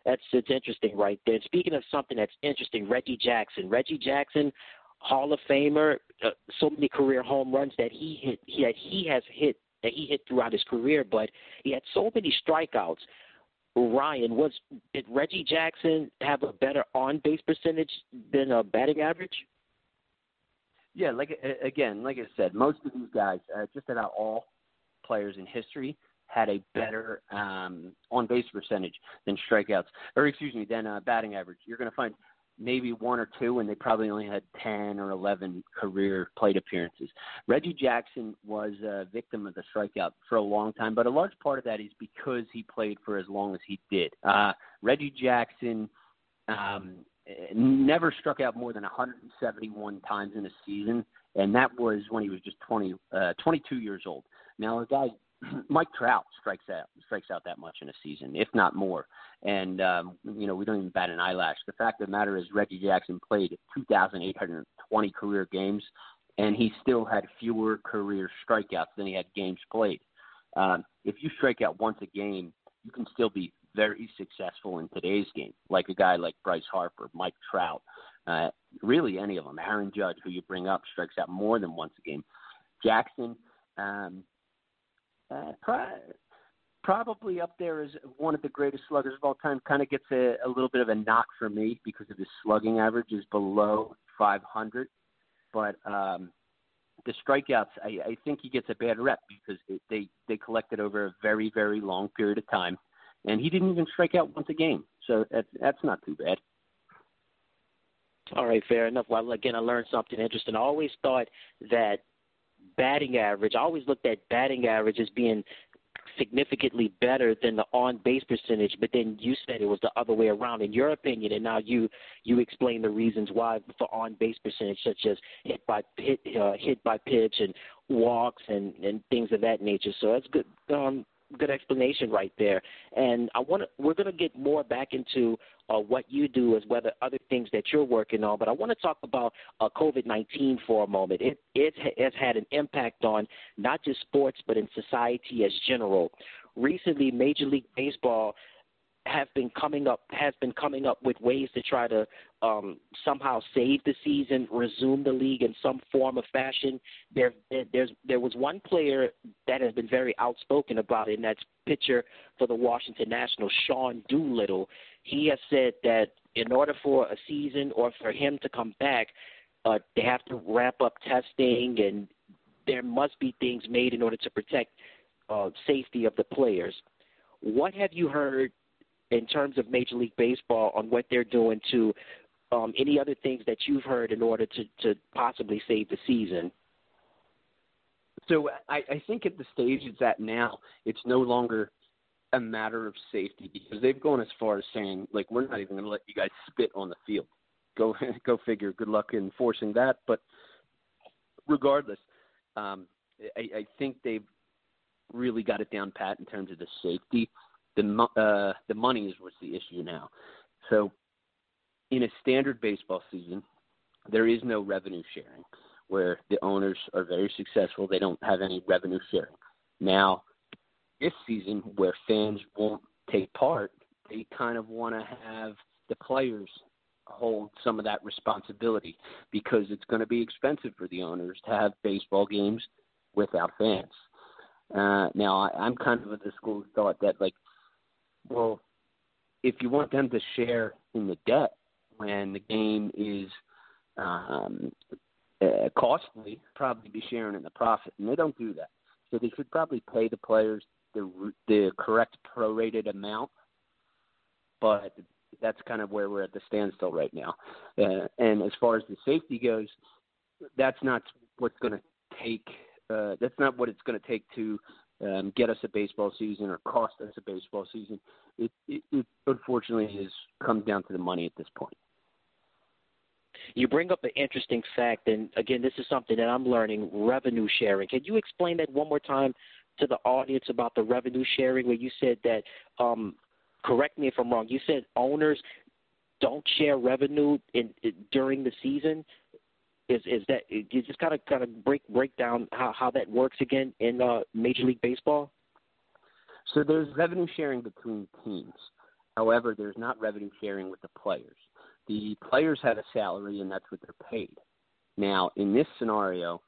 [0.06, 1.40] that's it's interesting right there.
[1.46, 3.70] Speaking of something that's interesting, Reggie Jackson.
[3.70, 4.52] Reggie Jackson,
[5.00, 6.30] Hall of Famer, uh,
[6.60, 10.06] so many career home runs that he hit he that he has hit that he
[10.06, 11.30] hit throughout his career, but
[11.64, 12.98] he had so many strikeouts.
[13.76, 14.52] Ryan, was
[14.94, 17.90] did Reggie Jackson have a better on base percentage
[18.32, 19.34] than a batting average?
[20.94, 24.46] Yeah, like again, like I said, most of these guys, uh, just about all
[25.06, 28.94] players in history had a better um, on base percentage
[29.26, 31.60] than strikeouts, or excuse me, than uh, batting average.
[31.66, 32.14] You're going to find
[32.60, 37.10] maybe one or two, and they probably only had 10 or 11 career plate appearances.
[37.48, 41.34] Reggie Jackson was a victim of the strikeout for a long time, but a large
[41.42, 44.14] part of that is because he played for as long as he did.
[44.24, 45.90] Uh, Reggie Jackson
[46.48, 46.96] um,
[47.56, 52.30] never struck out more than 171 times in a season, and that was when he
[52.30, 54.24] was just 20, uh, 22 years old.
[54.60, 55.08] Now, a guy
[55.70, 59.08] Mike Trout strikes out strikes out that much in a season, if not more.
[59.44, 61.58] And um, you know, we don't even bat an eyelash.
[61.66, 65.84] The fact of the matter is, Reggie Jackson played 2,820 career games,
[66.38, 70.02] and he still had fewer career strikeouts than he had games played.
[70.56, 72.54] Um, if you strike out once a game,
[72.84, 77.10] you can still be very successful in today's game, like a guy like Bryce Harper,
[77.14, 77.82] Mike Trout,
[78.28, 78.50] uh,
[78.82, 79.60] really any of them.
[79.60, 82.24] Aaron Judge, who you bring up, strikes out more than once a game.
[82.84, 83.36] Jackson,
[83.78, 84.24] um,
[85.34, 85.52] uh,
[86.84, 89.62] probably up there as one of the greatest sluggers of all time.
[89.68, 92.28] Kind of gets a, a little bit of a knock for me because of his
[92.44, 94.88] slugging average is below 500.
[95.54, 96.32] But um,
[97.06, 100.80] the strikeouts, I, I think he gets a bad rep because it, they they collected
[100.80, 102.78] over a very very long period of time,
[103.26, 104.84] and he didn't even strike out once a game.
[105.08, 106.38] So that's that's not too bad.
[108.36, 109.06] All right, fair enough.
[109.10, 110.56] Well, again, I learned something interesting.
[110.56, 111.28] I always thought
[111.70, 112.00] that
[112.78, 113.54] batting average.
[113.56, 115.44] I always looked at batting average as being
[116.18, 120.14] significantly better than the on base percentage, but then you said it was the other
[120.14, 121.90] way around in your opinion, and now you
[122.24, 126.54] you explain the reasons why for on base percentage, such as hit by hit uh,
[126.60, 127.54] hit by pitch and
[127.90, 129.92] walks and and things of that nature.
[130.02, 130.46] So that's good.
[130.70, 131.06] Um,
[131.38, 132.62] good explanation right there.
[132.96, 135.38] And I want to, we're going to get more back into
[135.70, 138.38] uh, what you do as whether other things that you're working on.
[138.38, 141.22] But I want to talk about uh, COVID 19 for a moment.
[141.22, 146.12] It, it has had an impact on not just sports, but in society as general.
[146.56, 148.36] Recently, Major League Baseball
[149.06, 152.08] have been coming up has been coming up with ways to try to
[152.42, 156.80] um, somehow save the season, resume the league in some form or fashion.
[157.14, 157.34] There,
[157.74, 159.10] there's there was one player
[159.48, 162.06] that has been very outspoken about it, and that's pitcher
[162.38, 164.70] for the Washington Nationals, Sean Doolittle.
[165.04, 169.08] He has said that in order for a season or for him to come back,
[169.66, 172.08] uh, they have to ramp up testing, and
[172.68, 174.72] there must be things made in order to protect
[175.30, 176.74] uh, safety of the players.
[177.42, 178.54] What have you heard
[179.14, 181.94] in terms of Major League Baseball on what they're doing to
[182.52, 186.52] um, any other things that you've heard in order to, to possibly save the season?
[188.28, 191.72] So I, I think at the stage it's at now, it's no longer
[192.34, 195.76] a matter of safety because they've gone as far as saying like we're not even
[195.76, 197.28] going to let you guys spit on the field.
[197.78, 197.96] Go
[198.26, 198.72] go figure.
[198.74, 199.98] Good luck enforcing that.
[200.08, 200.22] But
[201.48, 202.00] regardless,
[202.56, 202.86] um,
[203.38, 204.24] I, I think they've
[205.12, 207.30] really got it down pat in terms of the safety.
[207.76, 210.10] The uh, the money is what's the issue now.
[210.70, 210.92] So
[211.92, 213.44] in a standard baseball season,
[214.12, 215.44] there is no revenue sharing
[215.88, 217.88] where the owners are very successful.
[217.88, 219.36] They don't have any revenue sharing.
[219.80, 220.24] Now,
[221.00, 222.82] this season, where fans won't
[223.12, 223.72] take part,
[224.10, 225.54] they kind of want to have
[225.90, 226.50] the players
[227.06, 228.98] hold some of that responsibility
[229.32, 232.64] because it's going to be expensive for the owners to have baseball games
[233.14, 233.92] without fans.
[234.74, 237.34] Uh, now, I, I'm kind of of the school of thought that, like,
[238.34, 238.60] well,
[239.44, 241.52] if you want them to share in the debt
[241.98, 243.30] when the game is
[243.98, 244.72] um,
[245.42, 248.70] uh, costly, probably be sharing in the profit, and they don't do that.
[249.12, 253.30] So they should probably pay the players the the correct prorated amount,
[254.62, 254.96] but
[255.42, 257.36] that's kind of where we're at the standstill right now.
[257.78, 259.68] Uh, and as far as the safety goes,
[260.58, 261.02] that's not
[261.40, 261.82] what's going to
[262.24, 262.48] take.
[262.90, 264.60] Uh, that's not what it's going to take to
[265.02, 268.00] um, get us a baseball season or cost us a baseball season.
[268.38, 270.12] It, it, it unfortunately has
[270.46, 271.76] come down to the money at this point.
[273.56, 277.48] You bring up an interesting fact, and again, this is something that I'm learning revenue
[277.60, 277.88] sharing.
[277.88, 279.34] Can you explain that one more time
[279.80, 282.44] to the audience about the revenue sharing where you said that,
[282.80, 283.16] um,
[283.66, 285.42] correct me if I'm wrong, you said owners
[286.22, 289.04] don't share revenue in, in during the season?
[289.90, 293.38] Is is that you just of kind of break break down how how that works
[293.42, 295.32] again in uh, Major League Baseball?
[296.54, 298.54] So there's revenue sharing between teams.
[299.18, 301.36] However, there's not revenue sharing with the players
[301.88, 304.38] the players have a salary and that's what they're paid.
[304.98, 306.42] Now, in this scenario,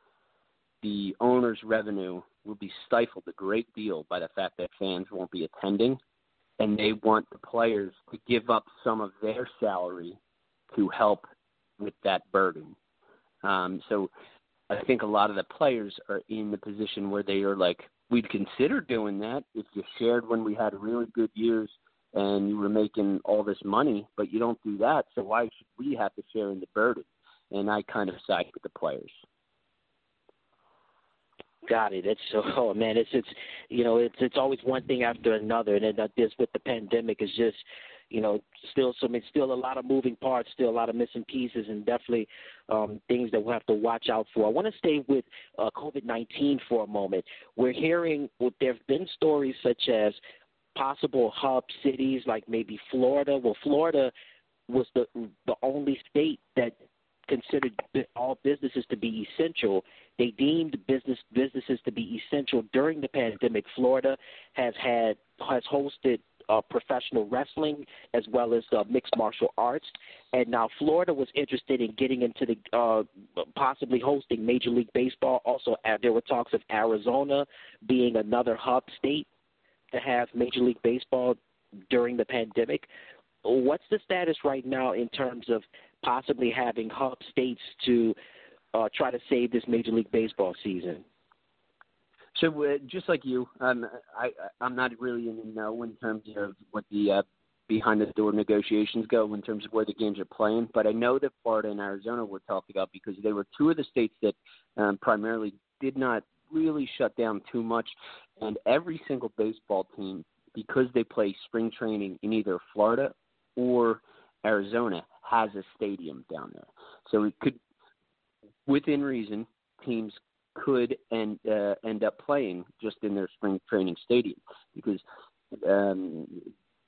[0.84, 5.32] the owner's revenue will be stifled a great deal by the fact that fans won't
[5.32, 5.98] be attending,
[6.60, 10.16] and they want the players to give up some of their salary
[10.76, 11.26] to help
[11.80, 12.76] with that burden.
[13.46, 14.10] Um, so
[14.70, 17.80] I think a lot of the players are in the position where they are like,
[18.10, 21.70] we'd consider doing that if you shared when we had really good years
[22.14, 25.06] and you were making all this money, but you don't do that.
[25.14, 27.04] So why should we have to share in the burden?
[27.52, 29.12] And I kind of side with the players.
[31.70, 32.06] Got it.
[32.06, 33.28] It's so oh man, it's it's
[33.70, 37.22] you know it's it's always one thing after another, and then this with the pandemic
[37.22, 37.58] is just
[38.10, 38.42] you know
[38.72, 41.66] still some it's still a lot of moving parts, still a lot of missing pieces,
[41.70, 42.28] and definitely
[42.70, 44.46] um, things that we'll have to watch out for.
[44.46, 45.26] I want to stay with
[45.58, 47.26] uh, COVID nineteen for a moment.
[47.56, 50.14] We're hearing well, there have been stories such as
[50.78, 53.38] possible hub cities like maybe Florida.
[53.38, 54.12] Well, Florida
[54.68, 55.06] was the
[55.46, 56.76] the only state that
[57.28, 57.74] considered
[58.16, 59.84] all businesses to be essential.
[60.18, 63.66] They deemed business businesses to be essential during the pandemic.
[63.76, 64.18] Florida
[64.54, 69.86] has had has hosted uh, professional wrestling as well as uh, mixed martial arts,
[70.34, 73.04] and now Florida was interested in getting into the uh,
[73.56, 75.42] possibly hosting Major League Baseball.
[75.46, 77.46] Also, uh, there were talks of Arizona
[77.88, 79.28] being another hub state
[79.92, 81.36] to have Major League Baseball
[81.90, 82.84] during the pandemic.
[83.44, 85.64] What's the status right now in terms of
[86.04, 88.14] possibly having hub states to
[88.74, 91.04] uh, try to save this Major League Baseball season?
[92.38, 93.86] So, uh, just like you, um,
[94.18, 97.22] I, I'm not really in the know in terms of what the uh,
[97.68, 100.70] behind the door negotiations go in terms of where the games are playing.
[100.74, 103.78] But I know that Florida and Arizona were talked about because they were two of
[103.78, 104.36] the states that
[104.78, 107.88] um, primarily did not really shut down too much.
[108.42, 113.14] And every single baseball team, because they play spring training in either Florida
[113.56, 114.02] or
[114.46, 116.68] Arizona, has a stadium down there.
[117.10, 117.60] So it could,
[118.68, 119.48] within reason,
[119.86, 120.14] teams
[120.56, 124.40] could end uh, end up playing just in their spring training stadium
[124.74, 125.00] because
[125.68, 126.28] um,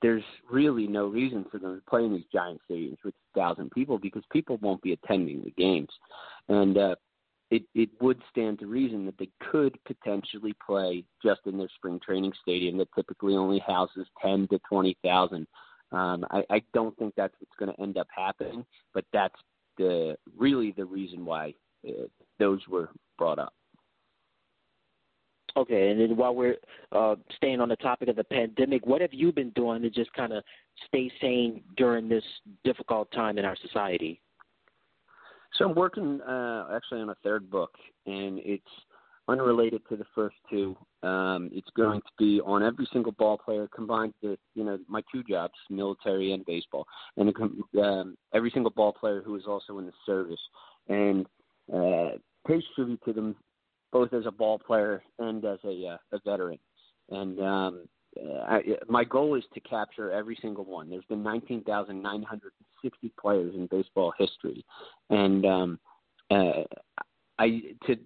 [0.02, 3.98] there's really no reason for them to play in these giant stadiums with thousand people
[3.98, 5.90] because people won't be attending the games,
[6.48, 6.94] and uh,
[7.50, 12.00] it, it would stand to reason that they could potentially play just in their spring
[12.04, 15.46] training stadium that typically only houses 10 to 20,000.
[15.90, 19.34] Um, I, I don't think that's what's going to end up happening, but that's
[19.78, 21.54] the really the reason why
[21.88, 22.06] uh,
[22.38, 23.54] those were brought up.
[25.56, 26.56] Okay, and then while we're
[26.92, 30.12] uh, staying on the topic of the pandemic, what have you been doing to just
[30.12, 30.44] kind of
[30.86, 32.24] stay sane during this
[32.64, 34.20] difficult time in our society?
[35.56, 37.72] So I'm working uh, actually on a third book,
[38.06, 38.62] and it's
[39.28, 40.76] unrelated to the first two.
[41.02, 45.02] Um, it's going to be on every single ball player combined with you know my
[45.12, 46.86] two jobs, military and baseball,
[47.16, 47.32] and
[47.82, 50.40] um, every single ball player who is also in the service,
[50.88, 51.26] and
[51.74, 52.10] uh,
[52.46, 53.36] pays tribute to them
[53.92, 56.58] both as a ball player and as a, uh, a veteran.
[57.10, 57.88] And um,
[58.46, 60.90] I, my goal is to capture every single one.
[60.90, 64.64] There's been 19,960 players in baseball history,
[65.10, 65.78] and um,
[66.30, 66.64] uh,
[67.38, 67.96] I to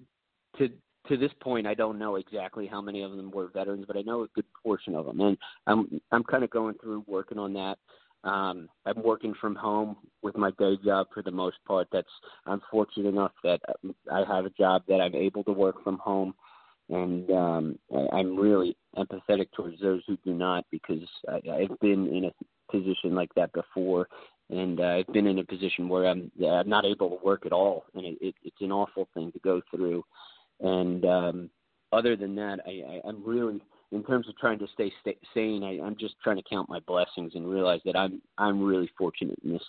[0.58, 0.68] to
[1.08, 4.02] to this point, I don't know exactly how many of them were veterans, but I
[4.02, 7.52] know a good portion of them, and I'm I'm kind of going through working on
[7.54, 7.78] that.
[8.24, 11.88] Um, I'm working from home with my day job for the most part.
[11.92, 12.06] That's
[12.46, 13.60] I'm fortunate enough that
[14.10, 16.34] I have a job that I'm able to work from home,
[16.88, 17.78] and um,
[18.12, 22.32] I'm really empathetic towards those who do not because I, I've been in a
[22.70, 24.08] position like that before,
[24.50, 27.52] and uh, I've been in a position where I'm I'm not able to work at
[27.52, 30.04] all, and it, it, it's an awful thing to go through.
[30.60, 31.50] And um,
[31.92, 33.60] other than that, I, I, I'm really,
[33.92, 36.80] in terms of trying to stay st- sane, I, I'm just trying to count my
[36.80, 39.62] blessings and realize that I'm I'm really fortunate in this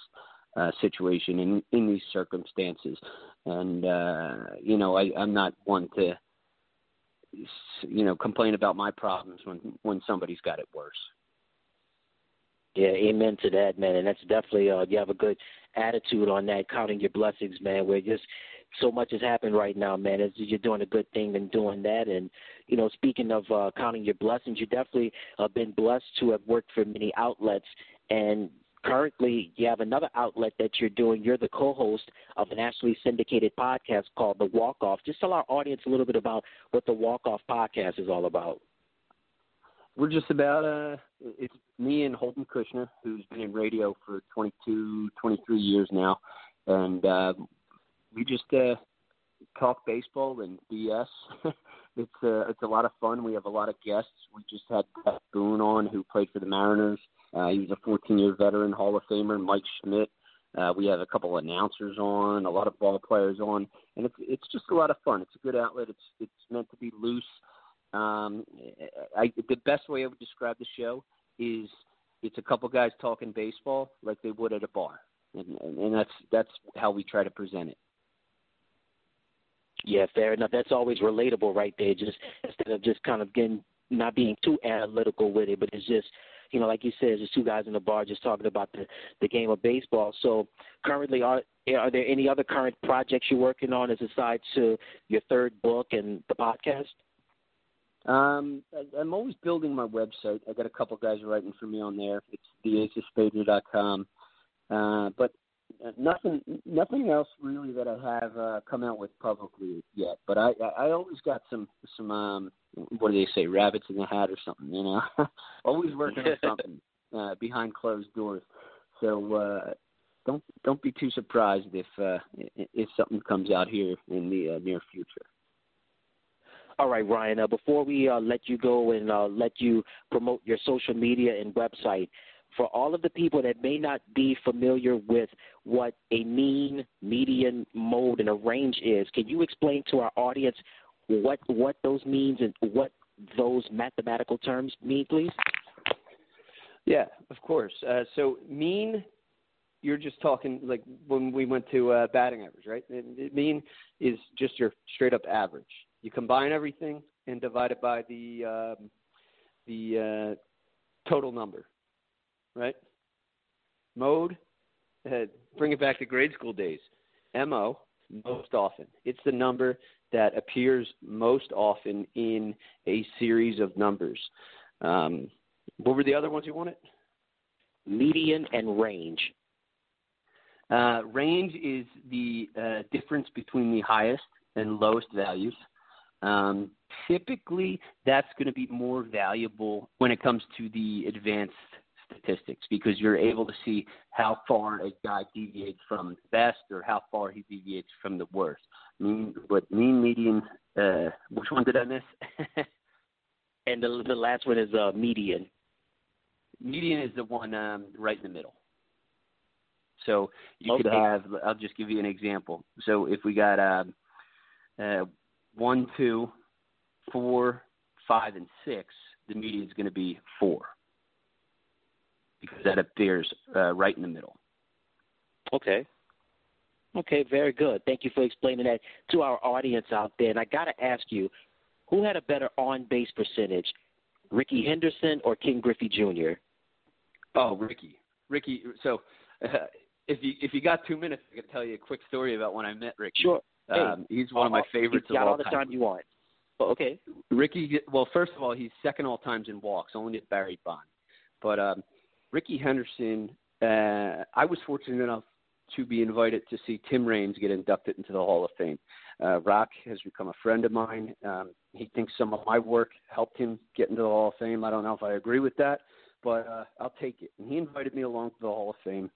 [0.55, 2.97] uh, situation in in these circumstances.
[3.45, 6.13] And uh, you know, I, I'm not one to
[7.81, 10.97] you know complain about my problems when when somebody's got it worse.
[12.75, 13.97] Yeah, amen to that, man.
[13.97, 15.37] And that's definitely uh, you have a good
[15.75, 17.85] attitude on that, counting your blessings, man.
[17.85, 18.23] Where just
[18.79, 20.21] so much has happened right now, man.
[20.21, 22.29] As you're doing a good thing and doing that, and
[22.67, 26.41] you know, speaking of uh, counting your blessings, you definitely have been blessed to have
[26.47, 27.65] worked for many outlets,
[28.09, 28.49] and
[28.83, 31.23] currently you have another outlet that you're doing.
[31.23, 32.03] You're the co-host
[32.37, 34.99] of a nationally syndicated podcast called The Walk Off.
[35.05, 38.25] Just tell our audience a little bit about what the Walk Off podcast is all
[38.25, 38.61] about.
[39.95, 40.97] We're just about uh,
[41.37, 46.19] it's me and Holden Kushner, who's been in radio for 22, 23 years now,
[46.65, 47.33] and uh,
[48.15, 48.75] we just uh,
[49.59, 51.05] talk baseball and BS.
[51.97, 53.23] it's uh, it's a lot of fun.
[53.23, 54.11] We have a lot of guests.
[54.35, 56.99] We just had Bret Boone on, who played for the Mariners.
[57.33, 60.09] Uh, he was a 14-year veteran, Hall of Famer, Mike Schmidt.
[60.55, 64.05] Uh, we have a couple of announcers on, a lot of ball players on, and
[64.05, 65.21] it's it's just a lot of fun.
[65.21, 65.89] It's a good outlet.
[65.89, 67.23] It's it's meant to be loose.
[67.93, 68.43] Um,
[69.17, 71.03] I, the best way I would describe the show
[71.39, 71.67] is
[72.21, 74.99] it's a couple guys talking baseball like they would at a bar,
[75.35, 77.77] and, and that's that's how we try to present it.
[79.83, 80.51] Yeah, fair enough.
[80.51, 81.93] That's always relatable, right there.
[81.93, 85.85] Just instead of just kind of getting not being too analytical with it, but it's
[85.87, 86.07] just
[86.51, 88.85] you know, like you said, just two guys in the bar just talking about the
[89.21, 90.13] the game of baseball.
[90.21, 90.47] So
[90.85, 91.41] currently, are
[91.77, 94.77] are there any other current projects you're working on as aside to
[95.09, 96.85] your third book and the podcast?
[98.05, 100.41] Um, I, I'm always building my website.
[100.47, 102.21] I got a couple guys writing for me on there.
[102.31, 104.07] It's theaceofspaeder.com.
[104.69, 105.31] Uh, but
[105.97, 110.17] nothing nothing else really that I have uh, come out with publicly yet.
[110.27, 111.67] But I I always got some
[111.97, 112.51] some um
[112.99, 115.01] what do they say rabbits in the hat or something you know
[115.65, 116.81] always working on something
[117.13, 118.43] uh, behind closed doors.
[119.01, 119.73] So uh,
[120.25, 122.19] don't don't be too surprised if uh,
[122.55, 125.25] if something comes out here in the uh, near future.
[126.79, 127.39] All right, Ryan.
[127.39, 131.39] Uh, before we uh, let you go and uh, let you promote your social media
[131.39, 132.09] and website,
[132.55, 135.29] for all of the people that may not be familiar with
[135.63, 140.57] what a mean, median, mode, and a range is, can you explain to our audience
[141.07, 142.91] what what those means and what
[143.37, 145.31] those mathematical terms mean, please?
[146.85, 147.73] Yeah, of course.
[147.87, 149.03] Uh, so mean,
[149.81, 152.83] you're just talking like when we went to uh, batting average, right?
[152.89, 153.61] It, it mean
[153.99, 155.65] is just your straight up average.
[156.01, 158.89] You combine everything and divide it by the um,
[159.67, 161.65] the uh, total number
[162.55, 162.75] right?
[163.95, 164.37] Mode,
[165.11, 165.25] uh,
[165.57, 166.79] bring it back to grade school days.
[167.35, 167.79] MO,
[168.25, 168.85] most often.
[169.05, 169.77] It's the number
[170.11, 172.53] that appears most often in
[172.87, 174.19] a series of numbers.
[174.81, 175.29] Um,
[175.77, 176.75] what were the other ones you wanted?
[177.85, 179.19] Median and range.
[180.69, 184.23] Uh, range is the uh, difference between the highest
[184.55, 185.55] and lowest values.
[186.21, 186.71] Um,
[187.07, 191.53] typically, that's going to be more valuable when it comes to the advanced
[192.11, 196.81] statistics because you're able to see how far a guy deviates from the best or
[196.81, 198.61] how far he deviates from the worst.
[198.99, 200.41] Mean, but mean, median.
[200.79, 202.03] Uh, which one did I miss?
[203.67, 205.45] and the the last one is uh, median.
[206.61, 208.53] Median is the one um, right in the middle.
[210.05, 210.29] So
[210.59, 210.83] you okay.
[210.83, 211.23] could have.
[211.45, 212.63] I'll just give you an example.
[212.83, 213.93] So if we got um,
[214.81, 215.05] uh,
[215.55, 216.31] one, two,
[217.11, 217.61] four,
[218.07, 218.93] five, and six,
[219.27, 220.61] the median is going to be four
[222.43, 224.35] because that appears uh, right in the middle.
[225.53, 225.85] Okay.
[226.95, 227.81] Okay, very good.
[227.85, 228.79] Thank you for explaining that
[229.11, 230.29] to our audience out there.
[230.29, 231.29] And I got to ask you,
[231.89, 233.65] who had a better on base percentage,
[234.31, 236.33] Rickey Henderson or Ken Griffey Jr.?
[237.35, 237.99] Oh, Rickey.
[238.29, 238.63] Rickey.
[238.83, 239.01] So,
[239.43, 239.47] uh,
[240.07, 242.53] if you if you got two minutes, I can tell you a quick story about
[242.53, 243.21] when I met Rickey.
[243.23, 243.41] Sure.
[243.69, 245.79] Um, hey, he's one of my favorites you got of all all the time you
[245.79, 246.03] want.
[246.59, 246.99] Oh, okay.
[247.31, 247.79] Rickey.
[247.91, 250.81] Well, first of all, he's second all times in walks, only to Barry Bond.
[251.41, 251.83] But um,
[252.33, 253.29] Rickey Henderson,
[253.61, 255.23] uh, I was fortunate enough
[255.75, 258.77] to be invited to see Tim Raines get inducted into the Hall of Fame.
[259.23, 261.15] Uh, Rock has become a friend of mine.
[261.23, 264.63] Um, he thinks some of my work helped him get into the Hall of Fame.
[264.63, 265.81] I don't know if I agree with that,
[266.23, 267.31] but uh, I'll take it.
[267.39, 269.09] And he invited me along to the Hall of Fame.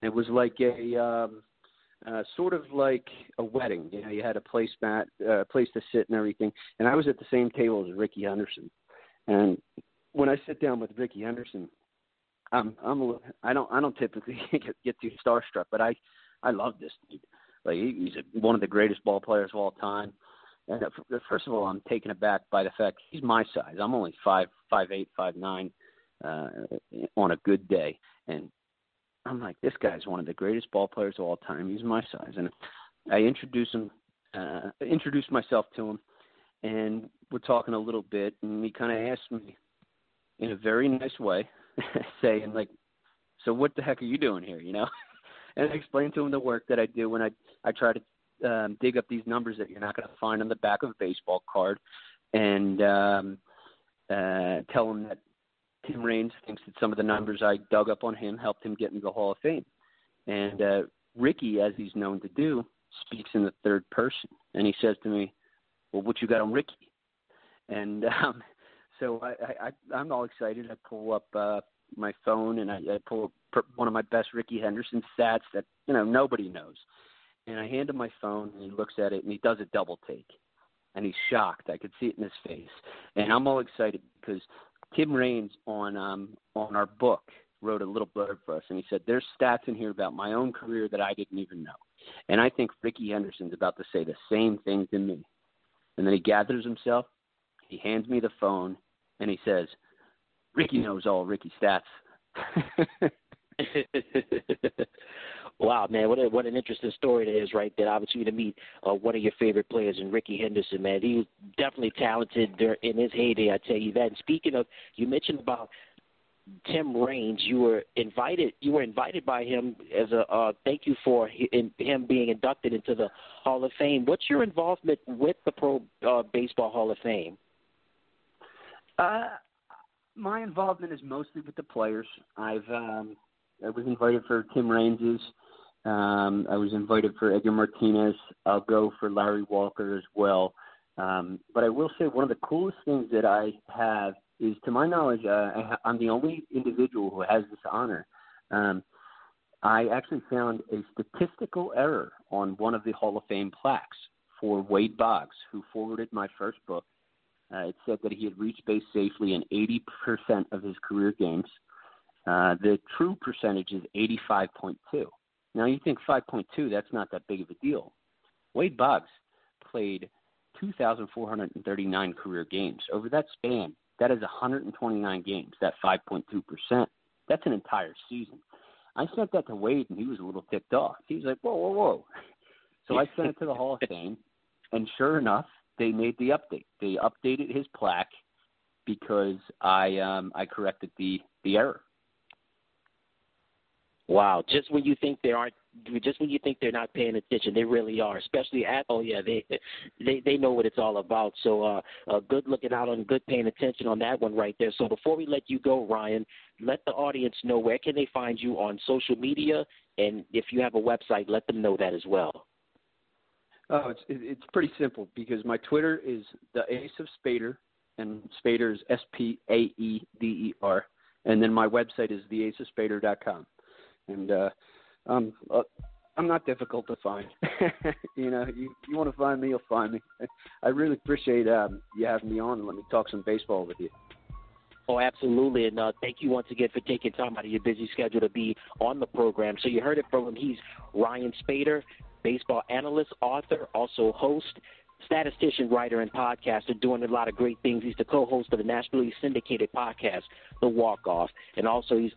[0.00, 1.42] And It was like a um,
[2.06, 3.06] uh, sort of like
[3.38, 3.88] a wedding.
[3.92, 6.50] You know, you had a place mat, uh, place to sit, and everything.
[6.78, 8.70] And I was at the same table as Rickey Henderson.
[9.28, 9.60] And
[10.12, 11.68] when I sit down with Rickey Henderson,
[12.52, 15.94] I'm I'm a, I don't I don't typically get, get too starstruck, but I
[16.42, 17.20] I love this dude.
[17.64, 20.12] Like he's a, one of the greatest ball players of all time.
[20.68, 20.82] And
[21.28, 23.76] first of all, I'm taken aback by the fact he's my size.
[23.80, 25.70] I'm only five five eight five nine
[26.24, 26.48] uh,
[27.16, 27.98] on a good day,
[28.28, 28.48] and
[29.26, 31.70] I'm like, this guy's one of the greatest ball players of all time.
[31.70, 32.48] He's my size, and
[33.10, 33.90] I introduced him,
[34.34, 35.98] uh, introduced myself to him,
[36.62, 39.56] and we're talking a little bit, and he kind of asked me
[40.38, 41.48] in a very nice way,
[42.22, 42.68] saying like,
[43.44, 44.86] "So what the heck are you doing here?" You know,
[45.56, 47.30] and I explain to him the work that I do when I
[47.64, 48.00] I try to
[48.48, 50.90] um, dig up these numbers that you're not going to find on the back of
[50.90, 51.78] a baseball card,
[52.32, 53.38] and um,
[54.10, 55.18] uh, tell him that
[55.86, 58.74] Tim Raines thinks that some of the numbers I dug up on him helped him
[58.74, 59.64] get into the Hall of Fame.
[60.26, 60.82] And uh,
[61.16, 62.64] Rickey, as he's known to do,
[63.06, 65.32] speaks in the third person, and he says to me,
[65.92, 66.74] "Well, what you got on Rickey?"
[67.68, 68.42] And um,
[69.02, 70.70] so I, I, I'm all excited.
[70.70, 71.60] I pull up uh,
[71.96, 75.64] my phone and I, I pull up one of my best Rickey Henderson stats that
[75.86, 76.76] you know nobody knows.
[77.48, 79.64] And I hand him my phone, and he looks at it, and he does a
[79.72, 80.28] double take,
[80.94, 81.70] and he's shocked.
[81.70, 82.70] I could see it in his face,
[83.16, 84.40] and I'm all excited because
[84.94, 87.22] Tim Raines on um, on our book
[87.60, 90.34] wrote a little blurb for us, and he said there's stats in here about my
[90.34, 91.72] own career that I didn't even know,
[92.28, 95.24] and I think Rickey Henderson's about to say the same thing to me.
[95.98, 97.06] And then he gathers himself,
[97.68, 98.76] he hands me the phone,
[99.20, 99.68] and he says,
[100.54, 101.80] Rickey knows all Rickey stats."
[105.58, 107.88] wow, man, what a, what an interesting story that is, right there.
[107.88, 108.56] Obviously, to meet
[108.86, 111.00] uh, one of your favorite players in Rickey Henderson, man.
[111.00, 113.50] He was definitely talented there in his heyday.
[113.52, 114.08] I tell you that.
[114.08, 115.68] And speaking of, you mentioned about
[116.66, 117.40] Tim Raines.
[117.42, 118.52] You were invited.
[118.60, 122.94] You were invited by him as a uh, thank you for him being inducted into
[122.94, 123.08] the
[123.44, 124.04] Hall of Fame.
[124.04, 127.38] What's your involvement with the Pro uh, Baseball Hall of Fame?
[128.98, 129.24] Uh,
[130.14, 132.06] my involvement is mostly with the players.
[132.36, 133.16] I've um,
[133.64, 135.20] I was invited for Tim Raines's.
[135.84, 138.14] Um, I was invited for Edgar Martinez.
[138.46, 140.54] I'll go for Larry Walker as well.
[140.98, 144.70] Um, but I will say one of the coolest things that I have is, to
[144.70, 148.06] my knowledge, uh, I I'm the only individual who has this honor.
[148.50, 148.82] Um,
[149.62, 153.96] I actually found a statistical error on one of the Hall of Fame plaques
[154.40, 156.84] for Wade Boggs, who forwarded my first book.
[157.52, 159.44] Uh, it said that he had reached base safely in
[160.30, 161.46] 80% of his career games.
[162.26, 163.82] Uh, the true percentage is
[164.30, 164.76] 85.2.
[165.54, 167.92] Now you think 5.2, that's not that big of a deal.
[168.54, 169.08] Wade Boggs
[169.70, 170.08] played
[170.60, 172.80] 2,439 career games.
[172.92, 176.86] Over that span, that is 129 games, that 5.2%.
[177.28, 178.38] That's an entire season.
[178.96, 180.96] I sent that to Wade, and he was a little ticked off.
[181.06, 182.04] He was like, whoa, whoa, whoa.
[182.88, 184.16] So I sent it to the Hall of Fame,
[184.72, 185.46] and sure enough,
[185.78, 186.66] they made the update.
[186.80, 188.10] They updated his plaque
[188.86, 191.82] because I um, I corrected the the error.
[194.08, 194.42] Wow!
[194.48, 195.54] Just when you think they aren't,
[196.02, 198.18] just when you think they're not paying attention, they really are.
[198.18, 199.44] Especially at oh yeah, they
[200.04, 201.32] they they know what it's all about.
[201.42, 204.72] So uh, uh, good looking out on, good paying attention on that one right there.
[204.76, 206.26] So before we let you go, Ryan,
[206.60, 209.64] let the audience know where can they find you on social media,
[209.98, 212.46] and if you have a website, let them know that as well.
[213.72, 217.56] Oh, it's it's pretty simple because my Twitter is the Ace of Spaeder,
[217.96, 220.84] and Spaeder is S P A E D E R,
[221.24, 223.46] and then my website is theaceofspaeder.com,
[224.08, 224.50] and uh,
[225.06, 225.62] um, uh,
[226.18, 227.26] I'm not difficult to find.
[228.16, 230.02] you know, you you want to find me, you'll find me.
[230.62, 233.80] I really appreciate um, you having me on and let me talk some baseball with
[233.80, 233.88] you.
[234.86, 235.66] Oh, absolutely.
[235.66, 238.28] And uh, thank you once again for taking time out of your busy schedule to
[238.28, 239.54] be on the program.
[239.62, 240.34] So you heard it from him.
[240.34, 240.56] He's
[240.92, 241.82] Ryan Spaeder
[242.22, 244.58] baseball analyst, author, also host,
[245.06, 247.82] statistician, writer, and podcaster, doing a lot of great things.
[247.82, 250.22] He's the co-host of the nationally syndicated podcast,
[250.60, 252.12] The Walk Off, and also he's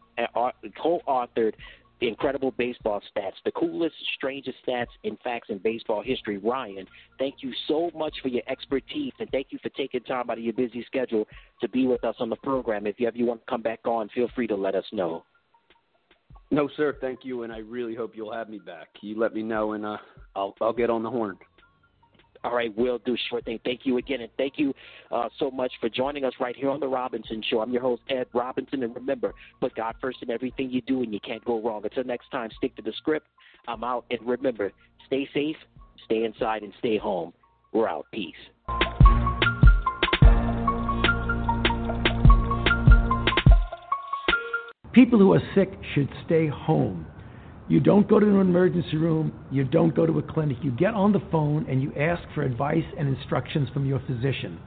[0.82, 1.54] co-authored
[2.02, 6.38] the incredible baseball stats, the coolest, strangest stats and facts in baseball history.
[6.38, 6.86] Ryan,
[7.18, 10.44] thank you so much for your expertise and thank you for taking time out of
[10.44, 11.26] your busy schedule
[11.62, 12.86] to be with us on the program.
[12.86, 15.24] If you ever want to come back on, feel free to let us know.
[16.52, 16.96] No, sir.
[17.02, 18.88] Thank you, and I really hope you'll have me back.
[19.02, 19.98] You let me know, and uh,
[20.36, 21.38] I'll I'll get on the horn.
[22.44, 23.18] All right, will do.
[23.30, 23.60] Sure thing.
[23.66, 24.72] Thank you again, and thank you
[25.12, 27.60] uh, so much for joining us right here on the Robinson Show.
[27.60, 31.12] I'm your host Ed Robinson, and remember, put God first in everything you do, and
[31.12, 31.84] you can't go wrong.
[31.84, 33.26] Until next time, stick to the script.
[33.68, 34.72] I'm out, and remember,
[35.08, 35.58] stay safe,
[36.06, 37.34] stay inside, and stay home.
[37.74, 38.06] We're out.
[38.12, 38.36] Peace.
[44.96, 47.06] People who are sick should stay home.
[47.68, 49.34] You don't go to an emergency room.
[49.52, 50.56] You don't go to a clinic.
[50.62, 54.58] You get on the phone and you ask for advice and instructions from your physician.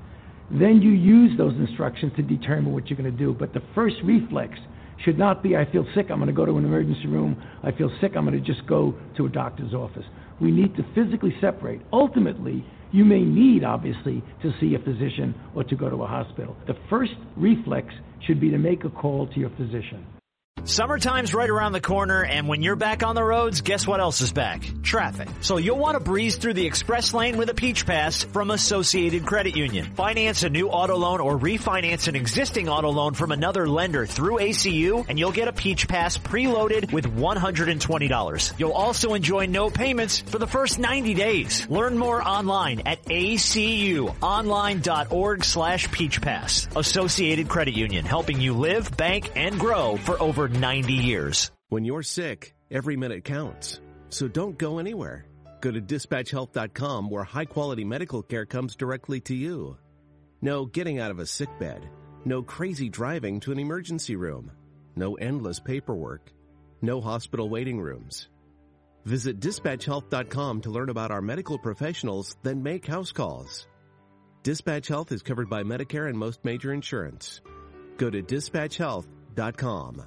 [0.50, 3.32] Then you use those instructions to determine what you're going to do.
[3.32, 4.58] But the first reflex
[5.02, 7.42] should not be, I feel sick, I'm going to go to an emergency room.
[7.62, 10.04] I feel sick, I'm going to just go to a doctor's office.
[10.42, 11.80] We need to physically separate.
[11.90, 16.54] Ultimately, you may need, obviously, to see a physician or to go to a hospital.
[16.66, 17.94] The first reflex
[18.26, 20.04] should be to make a call to your physician.
[20.64, 24.20] Summertime's right around the corner, and when you're back on the roads, guess what else
[24.20, 24.62] is back?
[24.82, 25.28] Traffic.
[25.40, 29.24] So you'll want to breeze through the express lane with a Peach Pass from Associated
[29.24, 29.94] Credit Union.
[29.94, 34.38] Finance a new auto loan or refinance an existing auto loan from another lender through
[34.38, 38.58] ACU, and you'll get a Peach Pass preloaded with $120.
[38.58, 41.66] You'll also enjoy no payments for the first 90 days.
[41.70, 46.68] Learn more online at acuonline.org slash Peach Pass.
[46.76, 51.50] Associated Credit Union, helping you live, bank, and grow for over 90 years.
[51.68, 53.80] When you're sick, every minute counts.
[54.08, 55.26] So don't go anywhere.
[55.60, 59.76] Go to dispatchhealth.com where high quality medical care comes directly to you.
[60.40, 61.88] No getting out of a sick bed.
[62.24, 64.50] No crazy driving to an emergency room.
[64.96, 66.32] No endless paperwork.
[66.80, 68.28] No hospital waiting rooms.
[69.04, 73.66] Visit dispatchhealth.com to learn about our medical professionals, then make house calls.
[74.42, 77.40] Dispatch Health is covered by Medicare and most major insurance.
[77.96, 80.04] Go to dispatchhealth.com.